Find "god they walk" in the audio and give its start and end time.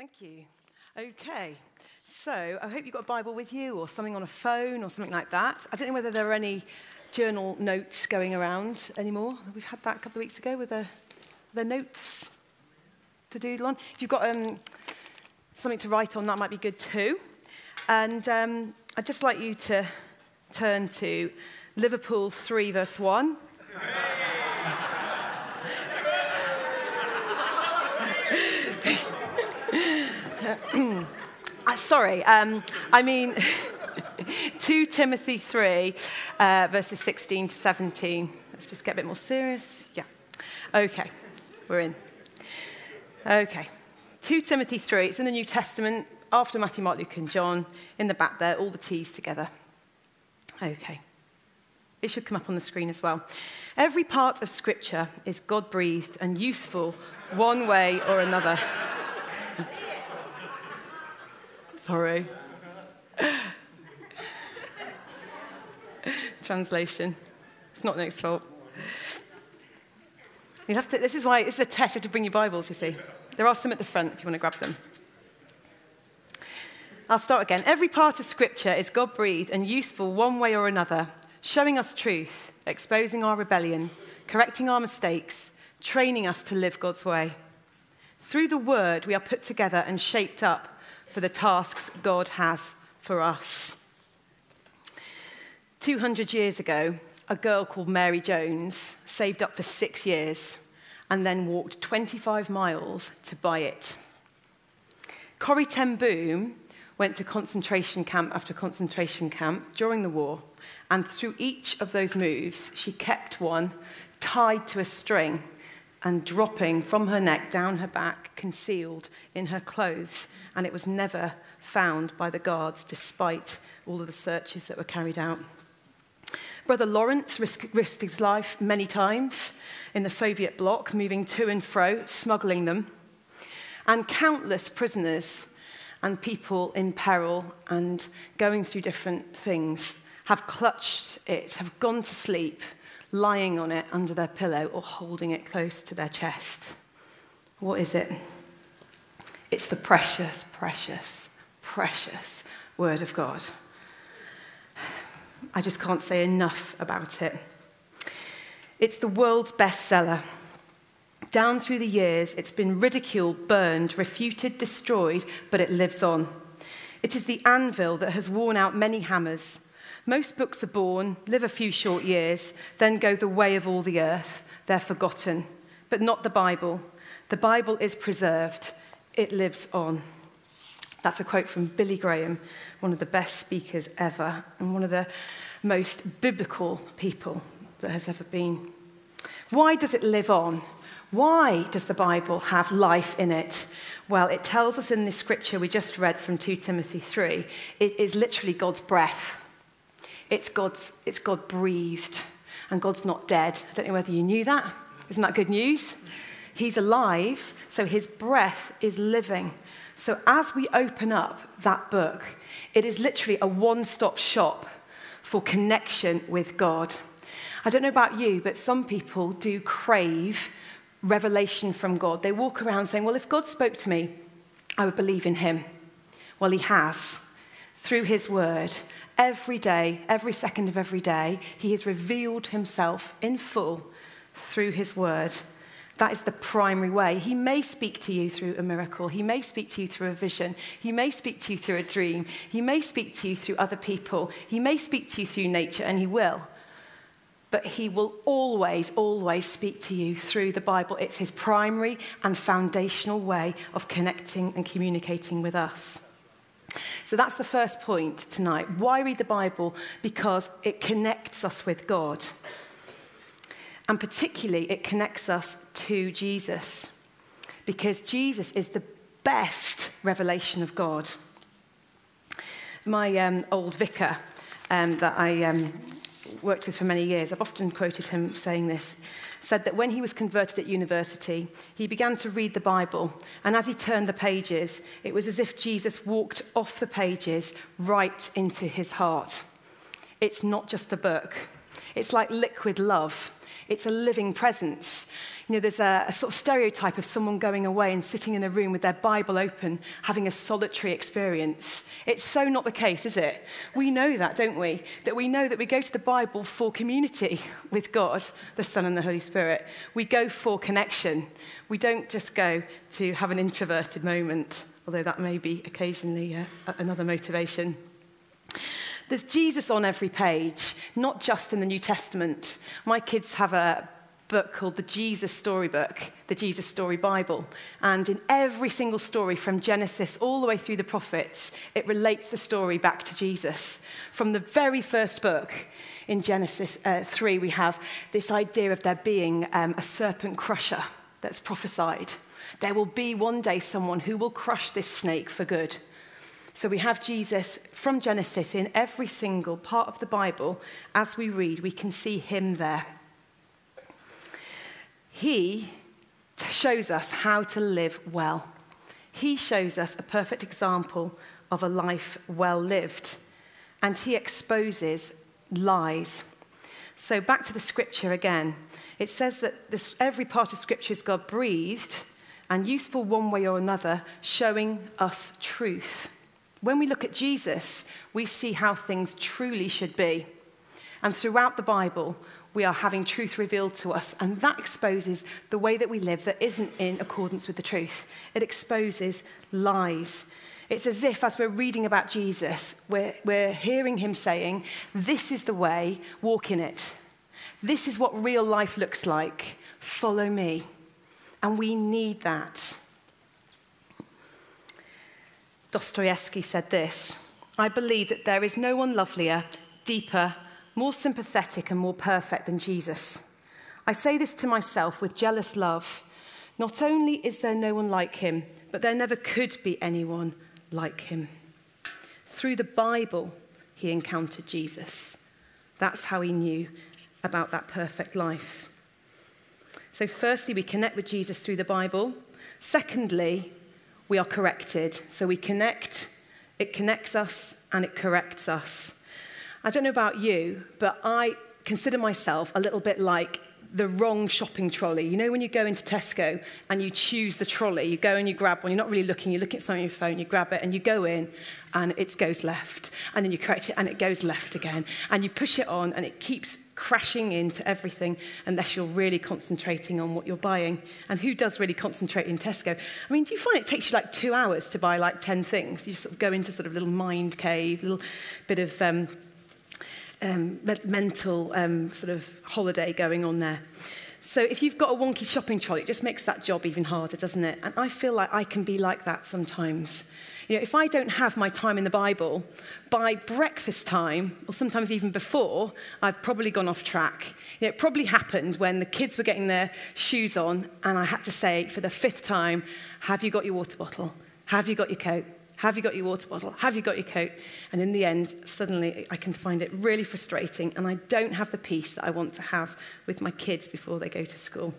221.98-222.62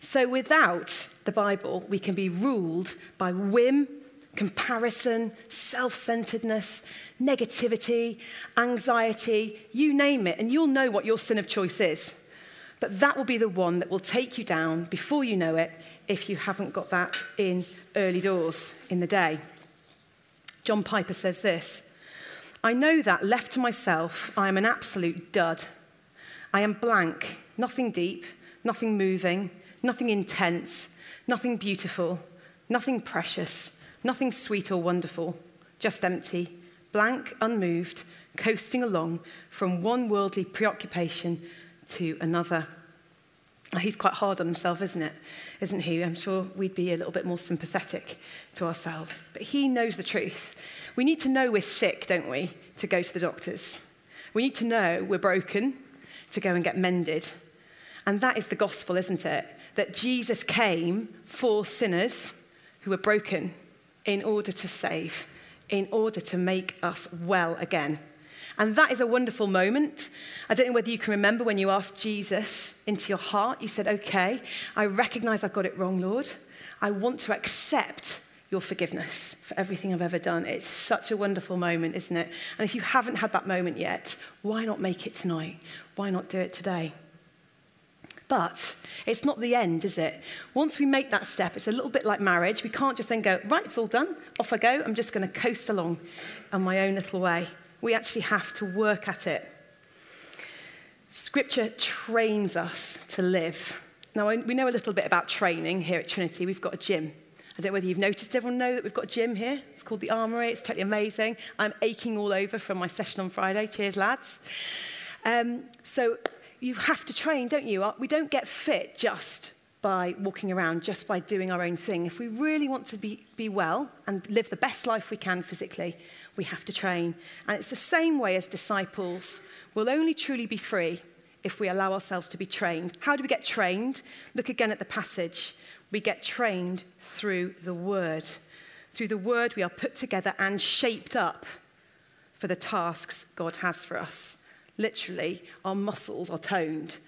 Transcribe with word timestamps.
So 0.00 0.26
without 0.26 1.08
the 1.24 1.32
Bible, 1.32 1.84
we 1.88 1.98
can 1.98 2.14
be 2.14 2.28
ruled 2.28 2.94
by 3.18 3.32
whim, 3.32 3.88
comparison, 4.36 5.32
self 5.48 5.94
centeredness, 5.94 6.82
negativity, 7.20 8.18
anxiety, 8.56 9.60
you 9.72 9.92
name 9.92 10.26
it, 10.26 10.38
and 10.38 10.52
you'll 10.52 10.66
know 10.66 10.90
what 10.90 11.04
your 11.04 11.18
sin 11.18 11.38
of 11.38 11.46
choice 11.46 11.80
is. 11.80 12.14
But 12.80 12.98
that 13.00 13.16
will 13.16 13.24
be 13.24 13.38
the 13.38 13.48
one 13.48 13.78
that 13.78 13.90
will 13.90 14.00
take 14.00 14.38
you 14.38 14.44
down 14.44 14.84
before 14.84 15.22
you 15.22 15.36
know 15.36 15.56
it 15.56 15.70
if 16.08 16.28
you 16.28 16.36
haven't 16.36 16.72
got 16.72 16.90
that 16.90 17.16
in 17.38 17.64
early 17.94 18.20
doors 18.20 18.74
in 18.90 19.00
the 19.00 19.06
day. 19.06 19.38
John 20.64 20.82
Piper 20.82 21.14
says 21.14 21.42
this 21.42 21.88
I 22.64 22.72
know 22.72 23.02
that 23.02 23.24
left 23.24 23.52
to 23.52 23.60
myself, 23.60 24.30
I 24.36 24.48
am 24.48 24.56
an 24.56 24.64
absolute 24.64 25.32
dud. 25.32 25.64
I 26.54 26.60
am 26.60 26.74
blank, 26.74 27.38
nothing 27.56 27.90
deep, 27.90 28.24
nothing 28.62 28.98
moving, 28.98 29.50
nothing 29.82 30.10
intense, 30.10 30.88
nothing 31.26 31.56
beautiful, 31.56 32.20
nothing 32.68 33.00
precious, 33.00 33.70
nothing 34.04 34.32
sweet 34.32 34.70
or 34.70 34.80
wonderful, 34.80 35.36
just 35.78 36.04
empty, 36.04 36.58
blank, 36.92 37.34
unmoved, 37.40 38.04
coasting 38.36 38.82
along 38.82 39.20
from 39.50 39.82
one 39.82 40.08
worldly 40.08 40.44
preoccupation 40.44 41.42
to 41.88 42.16
another. 42.20 42.66
He's 43.80 43.96
quite 43.96 44.14
hard 44.14 44.40
on 44.40 44.46
himself, 44.46 44.82
isn't 44.82 45.00
it? 45.00 45.14
Isn't 45.60 45.80
he? 45.80 46.02
I'm 46.02 46.14
sure 46.14 46.46
we'd 46.54 46.74
be 46.74 46.92
a 46.92 46.96
little 46.96 47.12
bit 47.12 47.24
more 47.24 47.38
sympathetic 47.38 48.18
to 48.56 48.66
ourselves. 48.66 49.22
But 49.32 49.42
he 49.42 49.66
knows 49.66 49.96
the 49.96 50.02
truth. 50.02 50.54
We 50.94 51.04
need 51.04 51.20
to 51.20 51.30
know 51.30 51.50
we're 51.50 51.62
sick, 51.62 52.06
don't 52.06 52.28
we, 52.28 52.50
to 52.76 52.86
go 52.86 53.02
to 53.02 53.14
the 53.14 53.20
doctors. 53.20 53.80
We 54.34 54.42
need 54.42 54.54
to 54.56 54.66
know 54.66 55.04
we're 55.08 55.18
broken 55.18 55.78
to 56.32 56.40
go 56.40 56.54
and 56.54 56.62
get 56.62 56.76
mended. 56.76 57.28
And 58.06 58.20
that 58.20 58.36
is 58.36 58.48
the 58.48 58.56
gospel, 58.56 58.96
isn't 58.96 59.24
it? 59.24 59.46
That 59.76 59.94
Jesus 59.94 60.44
came 60.44 61.08
for 61.24 61.64
sinners 61.64 62.34
who 62.80 62.90
were 62.90 62.98
broken 62.98 63.54
in 64.04 64.22
order 64.24 64.52
to 64.52 64.68
save, 64.68 65.26
in 65.68 65.88
order 65.90 66.20
to 66.20 66.36
make 66.36 66.76
us 66.82 67.08
well 67.12 67.56
again. 67.60 67.98
And 68.58 68.76
that 68.76 68.92
is 68.92 69.00
a 69.00 69.06
wonderful 69.06 69.46
moment. 69.46 70.10
I 70.48 70.54
don't 70.54 70.66
know 70.66 70.72
whether 70.72 70.90
you 70.90 70.98
can 70.98 71.12
remember 71.12 71.44
when 71.44 71.58
you 71.58 71.70
asked 71.70 72.00
Jesus 72.00 72.82
into 72.86 73.08
your 73.08 73.18
heart, 73.18 73.62
you 73.62 73.68
said, 73.68 73.86
Okay, 73.86 74.42
I 74.76 74.86
recognize 74.86 75.42
I've 75.42 75.52
got 75.52 75.66
it 75.66 75.76
wrong, 75.78 76.00
Lord. 76.00 76.28
I 76.80 76.90
want 76.90 77.20
to 77.20 77.34
accept 77.34 78.20
your 78.50 78.60
forgiveness 78.60 79.34
for 79.42 79.58
everything 79.58 79.94
I've 79.94 80.02
ever 80.02 80.18
done. 80.18 80.44
It's 80.44 80.66
such 80.66 81.10
a 81.10 81.16
wonderful 81.16 81.56
moment, 81.56 81.96
isn't 81.96 82.16
it? 82.16 82.28
And 82.58 82.64
if 82.64 82.74
you 82.74 82.82
haven't 82.82 83.16
had 83.16 83.32
that 83.32 83.46
moment 83.46 83.78
yet, 83.78 84.14
why 84.42 84.66
not 84.66 84.78
make 84.78 85.06
it 85.06 85.14
tonight? 85.14 85.58
Why 85.96 86.10
not 86.10 86.28
do 86.28 86.38
it 86.38 86.52
today? 86.52 86.92
But 88.32 88.76
it's 89.04 89.26
not 89.26 89.40
the 89.40 89.54
end, 89.54 89.84
is 89.84 89.98
it? 89.98 90.18
Once 90.54 90.78
we 90.78 90.86
make 90.86 91.10
that 91.10 91.26
step, 91.26 91.54
it's 91.54 91.68
a 91.68 91.70
little 91.70 91.90
bit 91.90 92.06
like 92.06 92.18
marriage. 92.18 92.64
We 92.64 92.70
can't 92.70 92.96
just 92.96 93.10
then 93.10 93.20
go, 93.20 93.38
right, 93.46 93.66
it's 93.66 93.76
all 93.76 93.86
done, 93.86 94.16
off 94.40 94.54
I 94.54 94.56
go, 94.56 94.82
I'm 94.82 94.94
just 94.94 95.12
going 95.12 95.28
to 95.28 95.40
coast 95.40 95.68
along 95.68 96.00
on 96.50 96.62
my 96.62 96.80
own 96.88 96.94
little 96.94 97.20
way. 97.20 97.46
We 97.82 97.92
actually 97.92 98.22
have 98.22 98.54
to 98.54 98.64
work 98.64 99.06
at 99.06 99.26
it. 99.26 99.46
Scripture 101.10 101.68
trains 101.76 102.56
us 102.56 103.00
to 103.08 103.20
live. 103.20 103.78
Now, 104.14 104.28
we 104.28 104.54
know 104.54 104.66
a 104.66 104.70
little 104.70 104.94
bit 104.94 105.04
about 105.04 105.28
training 105.28 105.82
here 105.82 106.00
at 106.00 106.08
Trinity. 106.08 106.46
We've 106.46 106.58
got 106.58 106.72
a 106.72 106.78
gym. 106.78 107.12
I 107.58 107.60
don't 107.60 107.66
know 107.68 107.72
whether 107.74 107.86
you've 107.86 107.98
noticed, 107.98 108.34
everyone 108.34 108.56
know 108.56 108.74
that 108.76 108.82
we've 108.82 108.94
got 108.94 109.04
a 109.04 109.08
gym 109.08 109.36
here. 109.36 109.60
It's 109.74 109.82
called 109.82 110.00
the 110.00 110.08
Armory. 110.08 110.48
It's 110.48 110.62
totally 110.62 110.80
amazing. 110.80 111.36
I'm 111.58 111.74
aching 111.82 112.16
all 112.16 112.32
over 112.32 112.58
from 112.58 112.78
my 112.78 112.86
session 112.86 113.20
on 113.20 113.28
Friday. 113.28 113.66
Cheers, 113.66 113.98
lads. 113.98 114.40
Um, 115.22 115.64
so 115.82 116.16
you 116.62 116.74
have 116.74 117.04
to 117.04 117.12
train, 117.12 117.48
don't 117.48 117.64
you? 117.64 117.84
We 117.98 118.06
don't 118.06 118.30
get 118.30 118.46
fit 118.46 118.96
just 118.96 119.52
by 119.82 120.14
walking 120.20 120.52
around, 120.52 120.84
just 120.84 121.08
by 121.08 121.18
doing 121.18 121.50
our 121.50 121.60
own 121.60 121.74
thing. 121.74 122.06
If 122.06 122.20
we 122.20 122.28
really 122.28 122.68
want 122.68 122.86
to 122.86 122.96
be, 122.96 123.26
be 123.36 123.48
well 123.48 123.90
and 124.06 124.28
live 124.30 124.48
the 124.48 124.54
best 124.54 124.86
life 124.86 125.10
we 125.10 125.16
can 125.16 125.42
physically, 125.42 125.96
we 126.36 126.44
have 126.44 126.64
to 126.66 126.72
train. 126.72 127.16
And 127.48 127.58
it's 127.58 127.68
the 127.68 127.74
same 127.74 128.20
way 128.20 128.36
as 128.36 128.46
disciples. 128.46 129.42
We'll 129.74 129.90
only 129.90 130.14
truly 130.14 130.46
be 130.46 130.56
free 130.56 131.00
if 131.42 131.58
we 131.58 131.68
allow 131.68 131.92
ourselves 131.92 132.28
to 132.28 132.36
be 132.36 132.46
trained. 132.46 132.96
How 133.00 133.16
do 133.16 133.22
we 133.22 133.28
get 133.28 133.44
trained? 133.44 134.02
Look 134.36 134.48
again 134.48 134.70
at 134.70 134.78
the 134.78 134.84
passage. 134.84 135.56
We 135.90 135.98
get 135.98 136.22
trained 136.22 136.84
through 137.00 137.56
the 137.64 137.74
word. 137.74 138.24
Through 138.94 139.08
the 139.08 139.18
word, 139.18 139.56
we 139.56 139.64
are 139.64 139.68
put 139.68 139.96
together 139.96 140.32
and 140.38 140.60
shaped 140.60 141.16
up 141.16 141.44
for 142.34 142.46
the 142.46 142.54
tasks 142.54 143.26
God 143.34 143.56
has 143.56 143.84
for 143.84 143.98
us. 143.98 144.36
Literally, 144.78 145.42
our 145.64 145.74
muscles 145.74 146.30
are 146.30 146.38
toned. 146.38 146.98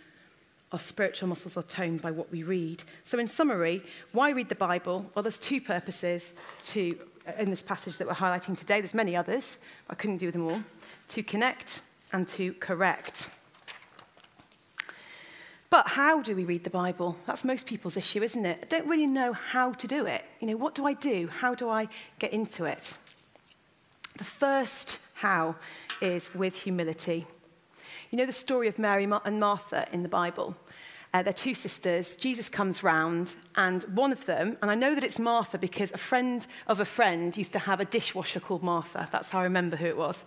Our 0.72 0.78
spiritual 0.78 1.28
muscles 1.28 1.56
are 1.56 1.62
toned 1.62 2.02
by 2.02 2.10
what 2.10 2.30
we 2.30 2.42
read. 2.42 2.82
So, 3.04 3.18
in 3.18 3.28
summary, 3.28 3.82
why 4.12 4.30
read 4.30 4.48
the 4.48 4.54
Bible? 4.54 5.10
Well, 5.14 5.22
there's 5.22 5.38
two 5.38 5.60
purposes 5.60 6.34
to, 6.62 6.98
uh, 7.26 7.32
in 7.38 7.50
this 7.50 7.62
passage 7.62 7.98
that 7.98 8.06
we're 8.06 8.14
highlighting 8.14 8.58
today. 8.58 8.80
There's 8.80 8.94
many 8.94 9.16
others, 9.16 9.58
I 9.88 9.94
couldn't 9.94 10.18
do 10.18 10.30
them 10.30 10.48
all. 10.48 10.62
To 11.08 11.22
connect 11.22 11.80
and 12.12 12.26
to 12.28 12.54
correct. 12.54 13.28
But 15.70 15.88
how 15.88 16.22
do 16.22 16.36
we 16.36 16.44
read 16.44 16.62
the 16.62 16.70
Bible? 16.70 17.16
That's 17.26 17.44
most 17.44 17.66
people's 17.66 17.96
issue, 17.96 18.22
isn't 18.22 18.46
it? 18.46 18.60
I 18.62 18.66
don't 18.66 18.86
really 18.86 19.08
know 19.08 19.32
how 19.32 19.72
to 19.72 19.88
do 19.88 20.06
it. 20.06 20.24
You 20.38 20.46
know, 20.46 20.56
what 20.56 20.76
do 20.76 20.86
I 20.86 20.92
do? 20.92 21.26
How 21.26 21.54
do 21.54 21.68
I 21.68 21.88
get 22.20 22.32
into 22.32 22.64
it? 22.64 22.94
The 24.16 24.22
first 24.24 25.00
how 25.14 25.56
is 26.00 26.32
with 26.32 26.54
humility. 26.54 27.26
You 28.14 28.18
know 28.18 28.26
the 28.26 28.32
story 28.32 28.68
of 28.68 28.78
Mary 28.78 29.08
and 29.24 29.40
Martha 29.40 29.88
in 29.90 30.04
the 30.04 30.08
Bible? 30.08 30.56
Uh, 31.12 31.24
they're 31.24 31.32
two 31.32 31.52
sisters. 31.52 32.14
Jesus 32.14 32.48
comes 32.48 32.84
round, 32.84 33.34
and 33.56 33.82
one 33.92 34.12
of 34.12 34.24
them, 34.26 34.56
and 34.62 34.70
I 34.70 34.76
know 34.76 34.94
that 34.94 35.02
it's 35.02 35.18
Martha 35.18 35.58
because 35.58 35.90
a 35.90 35.96
friend 35.96 36.46
of 36.68 36.78
a 36.78 36.84
friend 36.84 37.36
used 37.36 37.52
to 37.54 37.58
have 37.58 37.80
a 37.80 37.84
dishwasher 37.84 38.38
called 38.38 38.62
Martha. 38.62 39.08
That's 39.10 39.30
how 39.30 39.40
I 39.40 39.42
remember 39.42 39.74
who 39.74 39.86
it 39.86 39.96
was. 39.96 40.24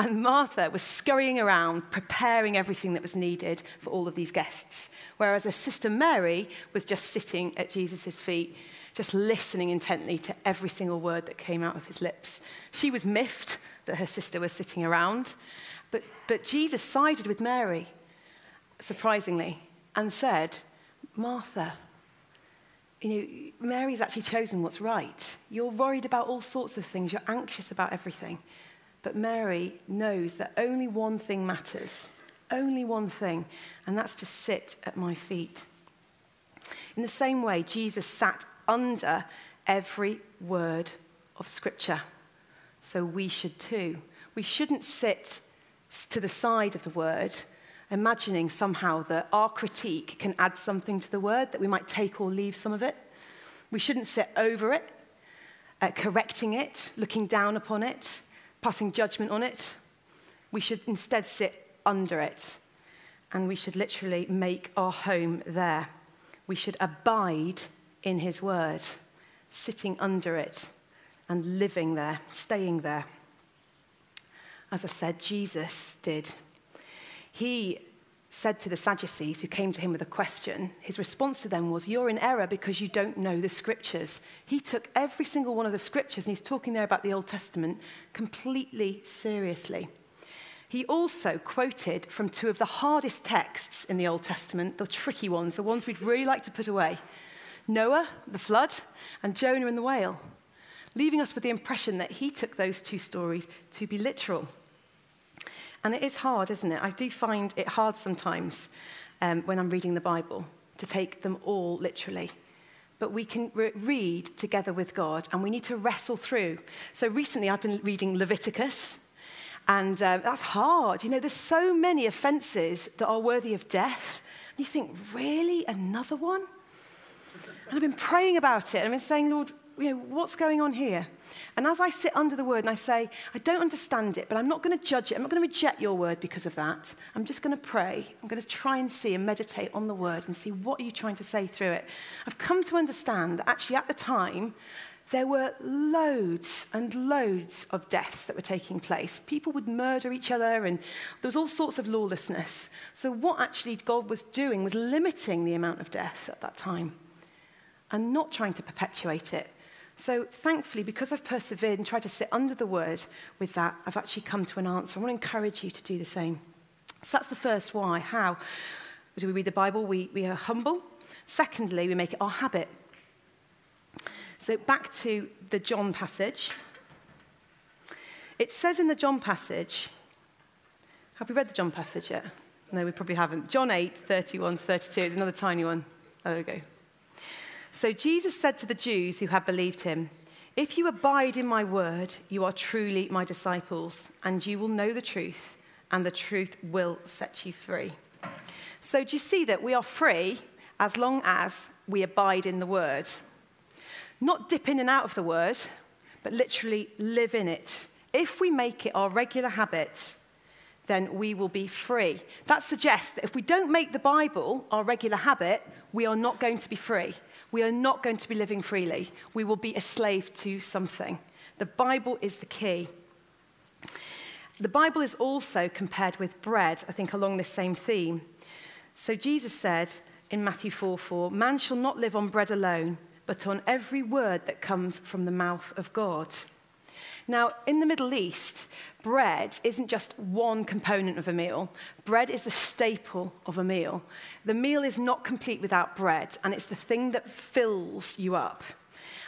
And 0.00 0.20
Martha 0.20 0.68
was 0.68 0.82
scurrying 0.82 1.38
around, 1.38 1.92
preparing 1.92 2.56
everything 2.56 2.92
that 2.94 3.02
was 3.02 3.14
needed 3.14 3.62
for 3.78 3.90
all 3.90 4.08
of 4.08 4.16
these 4.16 4.32
guests, 4.32 4.90
whereas 5.16 5.44
her 5.44 5.52
sister 5.52 5.88
Mary 5.88 6.48
was 6.72 6.84
just 6.84 7.04
sitting 7.06 7.56
at 7.56 7.70
Jesus' 7.70 8.18
feet, 8.18 8.56
just 8.94 9.14
listening 9.14 9.70
intently 9.70 10.18
to 10.18 10.34
every 10.44 10.68
single 10.68 11.00
word 11.00 11.26
that 11.26 11.38
came 11.38 11.62
out 11.62 11.76
of 11.76 11.86
his 11.86 12.02
lips. 12.02 12.40
She 12.72 12.90
was 12.90 13.04
miffed 13.04 13.58
that 13.84 13.98
her 13.98 14.06
sister 14.06 14.40
was 14.40 14.50
sitting 14.50 14.84
around, 14.84 15.34
but, 15.92 16.02
but 16.26 16.42
Jesus 16.42 16.82
sided 16.82 17.28
with 17.28 17.40
Mary, 17.40 17.86
surprisingly, 18.80 19.62
and 19.94 20.12
said, 20.12 20.56
Martha, 21.14 21.74
you 23.00 23.08
know, 23.60 23.68
Mary's 23.68 24.00
actually 24.00 24.22
chosen 24.22 24.62
what's 24.62 24.80
right. 24.80 25.36
You're 25.50 25.70
worried 25.70 26.04
about 26.04 26.26
all 26.26 26.40
sorts 26.40 26.78
of 26.78 26.84
things, 26.84 27.12
you're 27.12 27.22
anxious 27.28 27.70
about 27.70 27.92
everything. 27.92 28.38
But 29.02 29.16
Mary 29.16 29.74
knows 29.86 30.34
that 30.34 30.52
only 30.56 30.88
one 30.88 31.18
thing 31.18 31.46
matters, 31.46 32.08
only 32.50 32.84
one 32.84 33.10
thing, 33.10 33.44
and 33.86 33.98
that's 33.98 34.14
to 34.16 34.26
sit 34.26 34.76
at 34.84 34.96
my 34.96 35.14
feet. 35.14 35.64
In 36.96 37.02
the 37.02 37.08
same 37.08 37.42
way, 37.42 37.62
Jesus 37.62 38.06
sat 38.06 38.44
under 38.66 39.24
every 39.66 40.20
word 40.40 40.92
of 41.36 41.48
Scripture. 41.48 42.02
So 42.80 43.04
we 43.04 43.28
should 43.28 43.58
too. 43.58 43.98
We 44.34 44.42
shouldn't 44.42 44.84
sit 44.84 45.40
to 46.10 46.20
the 46.20 46.28
side 46.28 46.74
of 46.74 46.84
the 46.84 46.90
word, 46.90 47.34
imagining 47.90 48.48
somehow 48.48 49.02
that 49.04 49.28
our 49.32 49.48
critique 49.48 50.16
can 50.18 50.34
add 50.38 50.56
something 50.56 51.00
to 51.00 51.10
the 51.10 51.20
word, 51.20 51.52
that 51.52 51.60
we 51.60 51.66
might 51.66 51.86
take 51.86 52.20
or 52.20 52.30
leave 52.30 52.56
some 52.56 52.72
of 52.72 52.82
it. 52.82 52.96
We 53.70 53.78
shouldn't 53.78 54.08
sit 54.08 54.30
over 54.36 54.72
it, 54.72 54.88
uh, 55.80 55.90
correcting 55.90 56.54
it, 56.54 56.90
looking 56.96 57.26
down 57.26 57.56
upon 57.56 57.82
it, 57.82 58.20
passing 58.60 58.92
judgment 58.92 59.30
on 59.30 59.42
it. 59.42 59.74
We 60.50 60.60
should 60.60 60.80
instead 60.86 61.26
sit 61.26 61.76
under 61.84 62.20
it, 62.20 62.58
and 63.32 63.48
we 63.48 63.56
should 63.56 63.76
literally 63.76 64.26
make 64.28 64.70
our 64.76 64.92
home 64.92 65.42
there. 65.46 65.88
We 66.46 66.54
should 66.54 66.76
abide 66.80 67.62
in 68.02 68.18
his 68.18 68.42
word, 68.42 68.82
sitting 69.50 69.96
under 70.00 70.36
it 70.36 70.66
and 71.28 71.58
living 71.58 71.94
there, 71.94 72.20
staying 72.28 72.80
there. 72.80 73.04
As 74.72 74.86
I 74.86 74.88
said, 74.88 75.20
Jesus 75.20 75.98
did. 76.00 76.30
He 77.30 77.78
said 78.30 78.58
to 78.60 78.70
the 78.70 78.76
Sadducees 78.76 79.42
who 79.42 79.46
came 79.46 79.70
to 79.70 79.80
him 79.82 79.92
with 79.92 80.00
a 80.00 80.06
question, 80.06 80.72
his 80.80 80.98
response 80.98 81.42
to 81.42 81.48
them 81.48 81.70
was, 81.70 81.86
You're 81.86 82.08
in 82.08 82.18
error 82.18 82.46
because 82.46 82.80
you 82.80 82.88
don't 82.88 83.18
know 83.18 83.38
the 83.38 83.50
scriptures. 83.50 84.22
He 84.46 84.60
took 84.60 84.88
every 84.96 85.26
single 85.26 85.54
one 85.54 85.66
of 85.66 85.72
the 85.72 85.78
scriptures, 85.78 86.26
and 86.26 86.32
he's 86.32 86.40
talking 86.40 86.72
there 86.72 86.84
about 86.84 87.02
the 87.02 87.12
Old 87.12 87.26
Testament, 87.26 87.78
completely 88.14 89.02
seriously. 89.04 89.88
He 90.70 90.86
also 90.86 91.36
quoted 91.36 92.06
from 92.06 92.30
two 92.30 92.48
of 92.48 92.56
the 92.56 92.64
hardest 92.64 93.24
texts 93.24 93.84
in 93.84 93.98
the 93.98 94.08
Old 94.08 94.22
Testament, 94.22 94.78
the 94.78 94.86
tricky 94.86 95.28
ones, 95.28 95.56
the 95.56 95.62
ones 95.62 95.86
we'd 95.86 96.00
really 96.00 96.24
like 96.24 96.42
to 96.44 96.50
put 96.50 96.66
away 96.66 96.98
Noah, 97.68 98.08
the 98.26 98.38
flood, 98.38 98.72
and 99.22 99.36
Jonah 99.36 99.66
and 99.66 99.76
the 99.76 99.82
whale, 99.82 100.18
leaving 100.94 101.20
us 101.20 101.34
with 101.34 101.44
the 101.44 101.50
impression 101.50 101.98
that 101.98 102.12
he 102.12 102.30
took 102.30 102.56
those 102.56 102.80
two 102.80 102.98
stories 102.98 103.46
to 103.72 103.86
be 103.86 103.98
literal. 103.98 104.48
And 105.84 105.94
it 105.94 106.02
is 106.02 106.16
hard, 106.16 106.50
isn't 106.50 106.70
it? 106.70 106.82
I 106.82 106.90
do 106.90 107.10
find 107.10 107.52
it 107.56 107.68
hard 107.68 107.96
sometimes 107.96 108.68
um, 109.20 109.42
when 109.42 109.58
I'm 109.58 109.70
reading 109.70 109.94
the 109.94 110.00
Bible 110.00 110.46
to 110.78 110.86
take 110.86 111.22
them 111.22 111.38
all 111.44 111.76
literally. 111.78 112.30
But 112.98 113.12
we 113.12 113.24
can 113.24 113.50
re- 113.54 113.72
read 113.74 114.36
together 114.36 114.72
with 114.72 114.94
God 114.94 115.26
and 115.32 115.42
we 115.42 115.50
need 115.50 115.64
to 115.64 115.76
wrestle 115.76 116.16
through. 116.16 116.58
So 116.92 117.08
recently 117.08 117.50
I've 117.50 117.62
been 117.62 117.80
reading 117.82 118.16
Leviticus, 118.16 118.98
and 119.68 120.00
uh, 120.02 120.18
that's 120.18 120.42
hard. 120.42 121.04
You 121.04 121.10
know, 121.10 121.20
there's 121.20 121.32
so 121.32 121.74
many 121.74 122.06
offenses 122.06 122.88
that 122.98 123.06
are 123.06 123.20
worthy 123.20 123.54
of 123.54 123.68
death. 123.68 124.22
And 124.50 124.58
you 124.58 124.64
think, 124.64 124.96
really? 125.12 125.64
Another 125.66 126.16
one? 126.16 126.42
And 127.68 127.74
I've 127.74 127.80
been 127.80 127.92
praying 127.92 128.36
about 128.36 128.74
it. 128.74 128.78
And 128.78 128.86
I've 128.86 128.90
been 128.90 129.00
saying, 129.00 129.30
Lord, 129.30 129.52
you 129.78 129.90
know, 129.90 129.96
what's 129.96 130.36
going 130.36 130.60
on 130.60 130.72
here? 130.72 131.06
And 131.56 131.66
as 131.66 131.80
I 131.80 131.90
sit 131.90 132.14
under 132.16 132.36
the 132.36 132.44
word 132.44 132.60
and 132.60 132.70
I 132.70 132.74
say, 132.74 133.10
I 133.34 133.38
don't 133.38 133.60
understand 133.60 134.18
it, 134.18 134.28
but 134.28 134.36
I'm 134.36 134.48
not 134.48 134.62
going 134.62 134.78
to 134.78 134.84
judge 134.84 135.12
it. 135.12 135.16
I'm 135.16 135.22
not 135.22 135.30
going 135.30 135.42
to 135.42 135.48
reject 135.48 135.80
your 135.80 135.94
word 135.94 136.20
because 136.20 136.46
of 136.46 136.54
that. 136.54 136.94
I'm 137.14 137.24
just 137.24 137.42
going 137.42 137.56
to 137.56 137.62
pray. 137.62 138.14
I'm 138.22 138.28
going 138.28 138.40
to 138.40 138.46
try 138.46 138.78
and 138.78 138.90
see 138.90 139.14
and 139.14 139.26
meditate 139.26 139.70
on 139.74 139.86
the 139.86 139.94
word 139.94 140.24
and 140.26 140.36
see 140.36 140.50
what 140.50 140.80
are 140.80 140.84
you 140.84 140.92
trying 140.92 141.16
to 141.16 141.24
say 141.24 141.46
through 141.46 141.72
it. 141.72 141.84
I've 142.26 142.38
come 142.38 142.62
to 142.64 142.76
understand 142.76 143.38
that 143.38 143.48
actually 143.48 143.76
at 143.76 143.88
the 143.88 143.94
time, 143.94 144.54
there 145.10 145.26
were 145.26 145.54
loads 145.60 146.68
and 146.72 146.94
loads 146.94 147.66
of 147.70 147.88
deaths 147.90 148.24
that 148.26 148.36
were 148.36 148.42
taking 148.42 148.80
place. 148.80 149.20
People 149.26 149.52
would 149.52 149.68
murder 149.68 150.10
each 150.10 150.30
other, 150.30 150.64
and 150.64 150.78
there 150.78 151.28
was 151.28 151.36
all 151.36 151.48
sorts 151.48 151.78
of 151.78 151.86
lawlessness. 151.86 152.70
So, 152.94 153.12
what 153.12 153.38
actually 153.38 153.76
God 153.76 154.08
was 154.08 154.22
doing 154.22 154.64
was 154.64 154.74
limiting 154.74 155.44
the 155.44 155.52
amount 155.52 155.80
of 155.80 155.90
death 155.90 156.30
at 156.30 156.40
that 156.40 156.56
time 156.56 156.94
and 157.90 158.12
not 158.12 158.32
trying 158.32 158.54
to 158.54 158.62
perpetuate 158.62 159.34
it. 159.34 159.48
So, 159.96 160.24
thankfully, 160.24 160.82
because 160.82 161.12
I've 161.12 161.24
persevered 161.24 161.78
and 161.78 161.86
tried 161.86 162.02
to 162.02 162.08
sit 162.08 162.28
under 162.32 162.54
the 162.54 162.66
word 162.66 163.02
with 163.38 163.52
that, 163.54 163.76
I've 163.86 163.96
actually 163.96 164.22
come 164.22 164.44
to 164.46 164.58
an 164.58 164.66
answer. 164.66 164.98
I 164.98 165.02
want 165.02 165.10
to 165.10 165.26
encourage 165.26 165.62
you 165.62 165.70
to 165.70 165.82
do 165.82 165.98
the 165.98 166.04
same. 166.04 166.40
So, 167.02 167.18
that's 167.18 167.28
the 167.28 167.34
first 167.34 167.74
why. 167.74 167.98
How 167.98 168.36
do 169.18 169.26
we 169.26 169.32
read 169.32 169.44
the 169.44 169.52
Bible? 169.52 169.84
We, 169.86 170.10
we 170.12 170.26
are 170.26 170.34
humble. 170.34 170.82
Secondly, 171.26 171.88
we 171.88 171.94
make 171.94 172.14
it 172.14 172.20
our 172.20 172.30
habit. 172.30 172.68
So, 174.38 174.56
back 174.56 174.92
to 174.94 175.28
the 175.50 175.58
John 175.58 175.92
passage. 175.92 176.52
It 178.38 178.50
says 178.50 178.80
in 178.80 178.88
the 178.88 178.94
John 178.94 179.20
passage, 179.20 179.88
have 181.14 181.28
we 181.28 181.34
read 181.34 181.48
the 181.48 181.54
John 181.54 181.70
passage 181.70 182.10
yet? 182.10 182.24
No, 182.72 182.84
we 182.84 182.90
probably 182.90 183.14
haven't. 183.14 183.48
John 183.48 183.70
8, 183.70 183.96
31 183.96 184.56
to 184.56 184.62
32 184.62 185.00
is 185.02 185.14
another 185.14 185.30
tiny 185.30 185.64
one. 185.64 185.84
There 186.24 186.36
we 186.36 186.42
go. 186.42 186.60
So 187.74 187.90
Jesus 187.90 188.38
said 188.38 188.58
to 188.58 188.66
the 188.66 188.74
Jews 188.74 189.20
who 189.20 189.28
had 189.28 189.46
believed 189.46 189.80
him, 189.80 190.10
If 190.56 190.76
you 190.76 190.86
abide 190.86 191.38
in 191.38 191.46
my 191.46 191.64
word, 191.64 192.14
you 192.28 192.44
are 192.44 192.52
truly 192.52 193.08
my 193.10 193.24
disciples, 193.24 194.12
and 194.22 194.46
you 194.46 194.58
will 194.58 194.68
know 194.68 194.92
the 194.92 195.00
truth, 195.00 195.56
and 195.90 196.04
the 196.04 196.10
truth 196.10 196.58
will 196.62 196.98
set 197.06 197.46
you 197.46 197.52
free. 197.54 197.92
So, 198.82 199.04
do 199.04 199.16
you 199.16 199.18
see 199.18 199.46
that 199.46 199.62
we 199.62 199.72
are 199.72 199.82
free 199.82 200.40
as 200.78 200.98
long 200.98 201.22
as 201.24 201.70
we 201.88 202.02
abide 202.02 202.44
in 202.44 202.60
the 202.60 202.66
word? 202.66 203.08
Not 204.20 204.50
dip 204.50 204.68
in 204.68 204.78
and 204.78 204.90
out 204.90 205.04
of 205.04 205.14
the 205.14 205.22
word, 205.22 205.56
but 206.22 206.34
literally 206.34 206.90
live 206.98 207.34
in 207.34 207.48
it. 207.48 207.86
If 208.12 208.38
we 208.38 208.50
make 208.50 208.84
it 208.84 208.94
our 208.94 209.08
regular 209.08 209.48
habit, 209.48 210.16
then 210.88 211.14
we 211.14 211.32
will 211.32 211.48
be 211.48 211.68
free. 211.68 212.20
That 212.46 212.62
suggests 212.62 213.12
that 213.12 213.24
if 213.24 213.34
we 213.34 213.40
don't 213.40 213.72
make 213.72 213.92
the 213.92 213.98
Bible 213.98 214.66
our 214.70 214.84
regular 214.84 215.16
habit, 215.16 215.62
we 215.94 216.04
are 216.04 216.16
not 216.16 216.38
going 216.38 216.58
to 216.58 216.68
be 216.68 216.76
free 216.76 217.14
we 217.52 217.62
are 217.62 217.70
not 217.70 218.02
going 218.02 218.16
to 218.16 218.28
be 218.28 218.34
living 218.34 218.62
freely. 218.62 219.12
We 219.34 219.44
will 219.44 219.56
be 219.56 219.74
a 219.74 219.80
slave 219.80 220.32
to 220.34 220.58
something. 220.58 221.18
The 221.58 221.66
Bible 221.66 222.18
is 222.20 222.38
the 222.38 222.46
key. 222.46 222.88
The 224.58 224.68
Bible 224.68 225.02
is 225.02 225.14
also 225.14 225.68
compared 225.68 226.16
with 226.16 226.40
bread, 226.40 226.82
I 226.88 226.92
think, 226.92 227.12
along 227.12 227.36
this 227.36 227.48
same 227.48 227.74
theme. 227.74 228.22
So 228.94 229.14
Jesus 229.14 229.52
said 229.52 229.92
in 230.30 230.42
Matthew 230.42 230.70
4 230.70 230.96
4, 230.96 231.30
Man 231.30 231.58
shall 231.58 231.76
not 231.76 231.98
live 231.98 232.16
on 232.16 232.28
bread 232.28 232.50
alone, 232.50 232.98
but 233.26 233.46
on 233.46 233.62
every 233.66 234.02
word 234.02 234.46
that 234.46 234.62
comes 234.62 234.98
from 234.98 235.24
the 235.24 235.30
mouth 235.30 235.72
of 235.76 235.92
God. 235.92 236.34
Now, 237.28 237.50
in 237.66 237.80
the 237.80 237.86
Middle 237.86 238.14
East, 238.14 238.66
bread 239.02 239.58
isn't 239.64 239.88
just 239.88 240.18
one 240.18 240.64
component 240.64 241.18
of 241.18 241.28
a 241.28 241.32
meal. 241.32 241.70
Bread 242.04 242.30
is 242.30 242.42
the 242.42 242.50
staple 242.50 243.32
of 243.46 243.58
a 243.58 243.64
meal. 243.64 244.02
The 244.44 244.54
meal 244.54 244.82
is 244.82 244.98
not 244.98 245.24
complete 245.24 245.60
without 245.60 245.96
bread, 245.96 246.36
and 246.44 246.54
it's 246.54 246.66
the 246.66 246.74
thing 246.74 247.12
that 247.12 247.28
fills 247.28 248.18
you 248.18 248.36
up. 248.36 248.62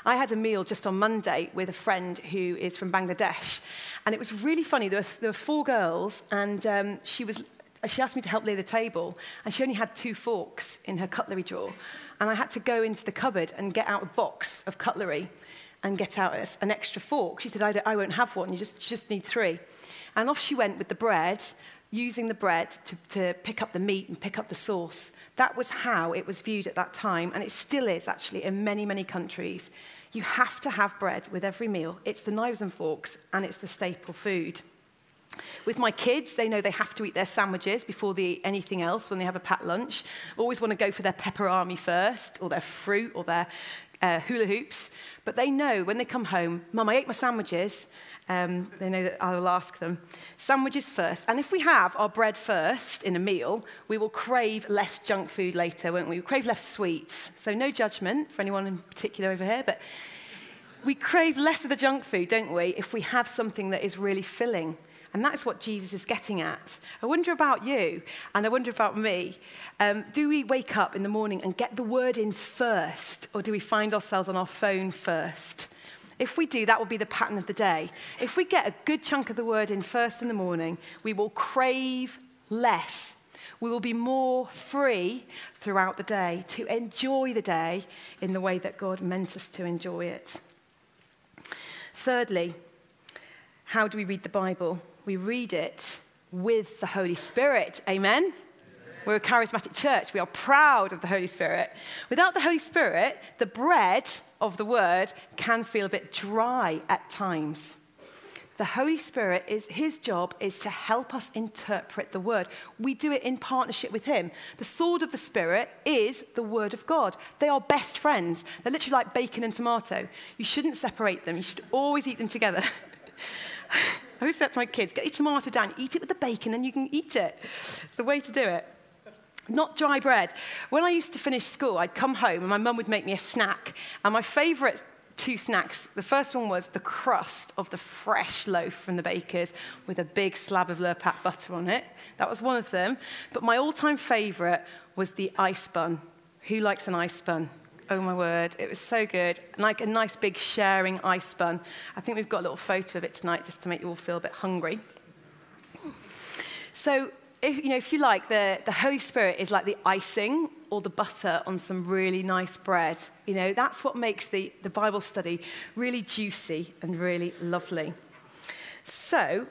I 0.06 0.16
had 0.16 0.32
a 0.32 0.36
meal 0.36 0.64
just 0.64 0.86
on 0.86 0.98
Monday 0.98 1.50
with 1.54 1.68
a 1.68 1.74
friend 1.74 2.18
who 2.18 2.56
is 2.56 2.76
from 2.76 2.92
Bangladesh, 2.92 3.60
and 4.04 4.14
it 4.14 4.18
was 4.18 4.32
really 4.32 4.64
funny. 4.64 4.88
There 4.88 5.00
were, 5.00 5.06
there 5.20 5.30
were 5.30 5.34
four 5.34 5.64
girls, 5.64 6.22
and 6.30 6.64
um, 6.66 7.00
she 7.04 7.24
was 7.24 7.42
she 7.86 8.00
asked 8.00 8.16
me 8.16 8.22
to 8.22 8.28
help 8.28 8.46
lay 8.46 8.54
the 8.54 8.62
table, 8.62 9.18
and 9.44 9.52
she 9.52 9.62
only 9.62 9.74
had 9.74 9.94
two 9.94 10.14
forks 10.14 10.78
in 10.84 10.98
her 10.98 11.06
cutlery 11.06 11.42
drawer. 11.42 11.72
And 12.20 12.30
I 12.30 12.34
had 12.34 12.50
to 12.50 12.60
go 12.60 12.82
into 12.82 13.04
the 13.04 13.12
cupboard 13.12 13.52
and 13.56 13.74
get 13.74 13.86
out 13.86 14.02
a 14.02 14.06
box 14.06 14.62
of 14.66 14.78
cutlery. 14.78 15.28
And 15.84 15.96
get 15.96 16.18
out 16.18 16.34
an 16.60 16.70
extra 16.72 17.00
fork. 17.00 17.40
She 17.40 17.48
said, 17.48 17.62
I, 17.62 17.80
I 17.86 17.94
won't 17.94 18.14
have 18.14 18.34
one, 18.34 18.52
you 18.52 18.58
just, 18.58 18.82
you 18.82 18.88
just 18.88 19.10
need 19.10 19.22
three. 19.22 19.60
And 20.16 20.28
off 20.28 20.40
she 20.40 20.54
went 20.54 20.78
with 20.78 20.88
the 20.88 20.94
bread, 20.94 21.42
using 21.90 22.26
the 22.26 22.34
bread 22.34 22.76
to, 22.84 22.96
to 23.08 23.34
pick 23.44 23.62
up 23.62 23.72
the 23.72 23.78
meat 23.78 24.08
and 24.08 24.18
pick 24.18 24.36
up 24.36 24.48
the 24.48 24.54
sauce. 24.54 25.12
That 25.36 25.56
was 25.56 25.70
how 25.70 26.12
it 26.12 26.26
was 26.26 26.40
viewed 26.40 26.66
at 26.66 26.74
that 26.74 26.92
time, 26.92 27.30
and 27.34 27.44
it 27.44 27.52
still 27.52 27.86
is 27.86 28.08
actually 28.08 28.42
in 28.42 28.64
many, 28.64 28.84
many 28.84 29.04
countries. 29.04 29.70
You 30.12 30.22
have 30.22 30.60
to 30.60 30.70
have 30.70 30.98
bread 30.98 31.28
with 31.30 31.44
every 31.44 31.68
meal. 31.68 32.00
It's 32.04 32.22
the 32.22 32.32
knives 32.32 32.62
and 32.62 32.72
forks, 32.72 33.16
and 33.32 33.44
it's 33.44 33.58
the 33.58 33.68
staple 33.68 34.14
food. 34.14 34.62
With 35.64 35.78
my 35.78 35.90
kids, 35.90 36.34
they 36.34 36.48
know 36.48 36.60
they 36.60 36.70
have 36.70 36.94
to 36.96 37.04
eat 37.04 37.14
their 37.14 37.24
sandwiches 37.24 37.84
before 37.84 38.14
they 38.14 38.22
eat 38.22 38.40
anything 38.44 38.82
else 38.82 39.10
when 39.10 39.18
they 39.18 39.24
have 39.24 39.36
a 39.36 39.40
packed 39.40 39.64
lunch. 39.64 40.04
Always 40.36 40.60
want 40.60 40.70
to 40.70 40.76
go 40.76 40.92
for 40.92 41.02
their 41.02 41.12
Peperami 41.12 41.78
first, 41.78 42.38
or 42.40 42.48
their 42.48 42.60
fruit, 42.60 43.12
or 43.14 43.24
their 43.24 43.46
uh, 44.04 44.20
hula 44.20 44.46
hoops. 44.46 44.90
But 45.24 45.36
they 45.36 45.50
know 45.50 45.82
when 45.84 45.96
they 45.96 46.04
come 46.04 46.26
home, 46.26 46.66
Mum, 46.72 46.88
I 46.88 46.96
ate 46.96 47.06
my 47.06 47.14
sandwiches. 47.14 47.86
Um, 48.28 48.70
they 48.78 48.90
know 48.90 49.02
that 49.04 49.22
I 49.22 49.34
will 49.34 49.48
ask 49.48 49.78
them. 49.78 49.98
Sandwiches 50.36 50.90
first. 50.90 51.24
And 51.26 51.38
if 51.38 51.50
we 51.50 51.60
have 51.60 51.96
our 51.96 52.08
bread 52.08 52.36
first 52.36 53.02
in 53.02 53.16
a 53.16 53.18
meal, 53.18 53.64
we 53.88 53.96
will 53.96 54.10
crave 54.10 54.68
less 54.68 54.98
junk 54.98 55.30
food 55.30 55.54
later, 55.54 55.92
won't 55.92 56.08
we? 56.08 56.16
We 56.16 56.22
crave 56.22 56.46
less 56.46 56.66
sweets. 56.66 57.30
So, 57.38 57.54
no 57.54 57.70
judgment 57.70 58.30
for 58.30 58.42
anyone 58.42 58.66
in 58.66 58.78
particular 58.78 59.30
over 59.30 59.44
here, 59.44 59.62
but 59.64 59.80
we 60.84 60.94
crave 60.94 61.38
less 61.38 61.64
of 61.64 61.70
the 61.70 61.76
junk 61.76 62.04
food, 62.04 62.28
don't 62.28 62.52
we, 62.52 62.74
if 62.76 62.92
we 62.92 63.00
have 63.00 63.26
something 63.26 63.70
that 63.70 63.82
is 63.82 63.96
really 63.96 64.22
filling. 64.22 64.76
And 65.14 65.24
that's 65.24 65.46
what 65.46 65.60
Jesus 65.60 65.92
is 65.92 66.04
getting 66.04 66.40
at. 66.40 66.80
I 67.00 67.06
wonder 67.06 67.30
about 67.30 67.64
you, 67.64 68.02
and 68.34 68.44
I 68.44 68.48
wonder 68.48 68.72
about 68.72 68.98
me. 68.98 69.38
Um, 69.78 70.04
do 70.12 70.28
we 70.28 70.42
wake 70.42 70.76
up 70.76 70.96
in 70.96 71.04
the 71.04 71.08
morning 71.08 71.40
and 71.42 71.56
get 71.56 71.76
the 71.76 71.84
word 71.84 72.18
in 72.18 72.32
first, 72.32 73.28
or 73.32 73.40
do 73.40 73.52
we 73.52 73.60
find 73.60 73.94
ourselves 73.94 74.28
on 74.28 74.36
our 74.36 74.44
phone 74.46 74.90
first? 74.90 75.68
If 76.18 76.36
we 76.36 76.46
do, 76.46 76.66
that 76.66 76.80
will 76.80 76.86
be 76.86 76.96
the 76.96 77.06
pattern 77.06 77.38
of 77.38 77.46
the 77.46 77.52
day. 77.52 77.90
If 78.20 78.36
we 78.36 78.44
get 78.44 78.66
a 78.66 78.74
good 78.84 79.04
chunk 79.04 79.30
of 79.30 79.36
the 79.36 79.44
word 79.44 79.70
in 79.70 79.82
first 79.82 80.20
in 80.20 80.26
the 80.26 80.34
morning, 80.34 80.78
we 81.04 81.12
will 81.12 81.30
crave 81.30 82.18
less. 82.50 83.16
We 83.60 83.70
will 83.70 83.80
be 83.80 83.92
more 83.92 84.48
free 84.48 85.26
throughout 85.60 85.96
the 85.96 86.02
day 86.02 86.44
to 86.48 86.66
enjoy 86.66 87.32
the 87.32 87.42
day 87.42 87.86
in 88.20 88.32
the 88.32 88.40
way 88.40 88.58
that 88.58 88.78
God 88.78 89.00
meant 89.00 89.36
us 89.36 89.48
to 89.50 89.64
enjoy 89.64 90.06
it. 90.06 90.40
Thirdly, 91.94 92.56
how 93.66 93.86
do 93.86 93.96
we 93.96 94.04
read 94.04 94.24
the 94.24 94.28
Bible? 94.28 94.80
We 95.04 95.16
read 95.16 95.52
it 95.52 95.98
with 96.32 96.80
the 96.80 96.86
Holy 96.86 97.14
Spirit. 97.14 97.80
Amen? 97.88 98.24
Amen? 98.24 98.34
We're 99.06 99.16
a 99.16 99.20
charismatic 99.20 99.74
church. 99.74 100.14
We 100.14 100.20
are 100.20 100.26
proud 100.26 100.92
of 100.92 101.00
the 101.00 101.06
Holy 101.06 101.26
Spirit. 101.26 101.70
Without 102.08 102.32
the 102.32 102.40
Holy 102.40 102.58
Spirit, 102.58 103.18
the 103.38 103.46
bread 103.46 104.10
of 104.40 104.56
the 104.56 104.64
word 104.64 105.12
can 105.36 105.62
feel 105.62 105.86
a 105.86 105.90
bit 105.90 106.10
dry 106.10 106.80
at 106.88 107.10
times. 107.10 107.76
The 108.56 108.64
Holy 108.64 108.98
Spirit 108.98 109.44
is 109.48 109.66
his 109.66 109.98
job 109.98 110.32
is 110.38 110.60
to 110.60 110.70
help 110.70 111.12
us 111.12 111.30
interpret 111.34 112.12
the 112.12 112.20
word. 112.20 112.46
We 112.78 112.94
do 112.94 113.10
it 113.10 113.24
in 113.24 113.36
partnership 113.36 113.90
with 113.90 114.04
him. 114.04 114.30
The 114.58 114.64
sword 114.64 115.02
of 115.02 115.10
the 115.10 115.18
Spirit 115.18 115.68
is 115.84 116.24
the 116.34 116.42
word 116.42 116.72
of 116.72 116.86
God. 116.86 117.16
They 117.40 117.48
are 117.48 117.60
best 117.60 117.98
friends. 117.98 118.44
They're 118.62 118.72
literally 118.72 118.92
like 118.92 119.12
bacon 119.12 119.42
and 119.42 119.52
tomato. 119.52 120.08
You 120.38 120.44
shouldn't 120.44 120.76
separate 120.76 121.24
them. 121.24 121.36
You 121.36 121.42
should 121.42 121.64
always 121.72 122.06
eat 122.06 122.18
them 122.18 122.28
together. 122.28 122.62
I 124.20 124.24
always 124.24 124.36
say 124.36 124.48
to 124.48 124.58
my 124.58 124.66
kids, 124.66 124.92
get 124.92 125.04
your 125.04 125.12
tomato 125.12 125.50
down, 125.50 125.74
eat 125.76 125.96
it 125.96 126.00
with 126.00 126.08
the 126.08 126.14
bacon, 126.14 126.54
and 126.54 126.64
you 126.64 126.72
can 126.72 126.88
eat 126.92 127.16
it. 127.16 127.38
It's 127.82 127.96
the 127.96 128.04
way 128.04 128.20
to 128.20 128.32
do 128.32 128.42
it. 128.42 128.66
Not 129.48 129.76
dry 129.76 130.00
bread. 130.00 130.32
When 130.70 130.84
I 130.84 130.90
used 130.90 131.12
to 131.12 131.18
finish 131.18 131.44
school, 131.44 131.76
I'd 131.78 131.94
come 131.94 132.14
home 132.14 132.40
and 132.40 132.48
my 132.48 132.56
mum 132.56 132.76
would 132.76 132.88
make 132.88 133.04
me 133.04 133.12
a 133.12 133.18
snack. 133.18 133.74
And 134.04 134.14
my 134.14 134.22
favourite 134.22 134.82
two 135.16 135.36
snacks. 135.36 135.88
The 135.94 136.02
first 136.02 136.34
one 136.34 136.48
was 136.48 136.68
the 136.68 136.80
crust 136.80 137.52
of 137.56 137.70
the 137.70 137.76
fresh 137.76 138.46
loaf 138.46 138.74
from 138.74 138.96
the 138.96 139.02
baker's 139.02 139.52
with 139.86 139.98
a 139.98 140.04
big 140.04 140.36
slab 140.36 140.70
of 140.70 140.78
Lurpak 140.78 141.22
butter 141.22 141.54
on 141.54 141.68
it. 141.68 141.84
That 142.16 142.28
was 142.28 142.42
one 142.42 142.56
of 142.56 142.70
them. 142.70 142.96
But 143.32 143.42
my 143.42 143.56
all 143.56 143.72
time 143.72 143.96
favourite 143.96 144.62
was 144.96 145.12
the 145.12 145.30
ice 145.38 145.68
bun. 145.68 146.00
Who 146.48 146.60
likes 146.60 146.88
an 146.88 146.94
ice 146.94 147.20
bun? 147.20 147.50
Oh 147.90 148.00
my 148.00 148.14
word, 148.14 148.56
it 148.58 148.70
was 148.70 148.78
so 148.78 149.04
good. 149.04 149.40
Like 149.58 149.82
a 149.82 149.86
nice 149.86 150.16
big 150.16 150.38
sharing 150.38 150.98
ice 151.00 151.34
bun. 151.34 151.60
I 151.96 152.00
think 152.00 152.16
we've 152.16 152.28
got 152.28 152.40
a 152.40 152.42
little 152.42 152.56
photo 152.56 152.96
of 152.96 153.04
it 153.04 153.12
tonight 153.12 153.44
just 153.44 153.62
to 153.62 153.68
make 153.68 153.82
you 153.82 153.88
all 153.88 153.94
feel 153.94 154.16
a 154.16 154.20
bit 154.20 154.32
hungry. 154.32 154.80
So, 156.72 157.10
if 157.42 157.58
you, 157.58 157.68
know, 157.68 157.76
if 157.76 157.92
you 157.92 157.98
like, 157.98 158.28
the, 158.28 158.58
the 158.64 158.72
Holy 158.72 158.98
Spirit 158.98 159.36
is 159.38 159.50
like 159.50 159.66
the 159.66 159.76
icing 159.84 160.48
or 160.70 160.80
the 160.80 160.88
butter 160.88 161.42
on 161.46 161.58
some 161.58 161.86
really 161.86 162.22
nice 162.22 162.56
bread. 162.56 162.98
You 163.26 163.34
know, 163.34 163.52
that's 163.52 163.84
what 163.84 163.96
makes 163.96 164.28
the, 164.28 164.50
the 164.62 164.70
Bible 164.70 165.02
study 165.02 165.42
really 165.76 166.00
juicy 166.00 166.72
and 166.80 166.98
really 166.98 167.34
lovely. 167.42 167.92
So, 168.84 169.46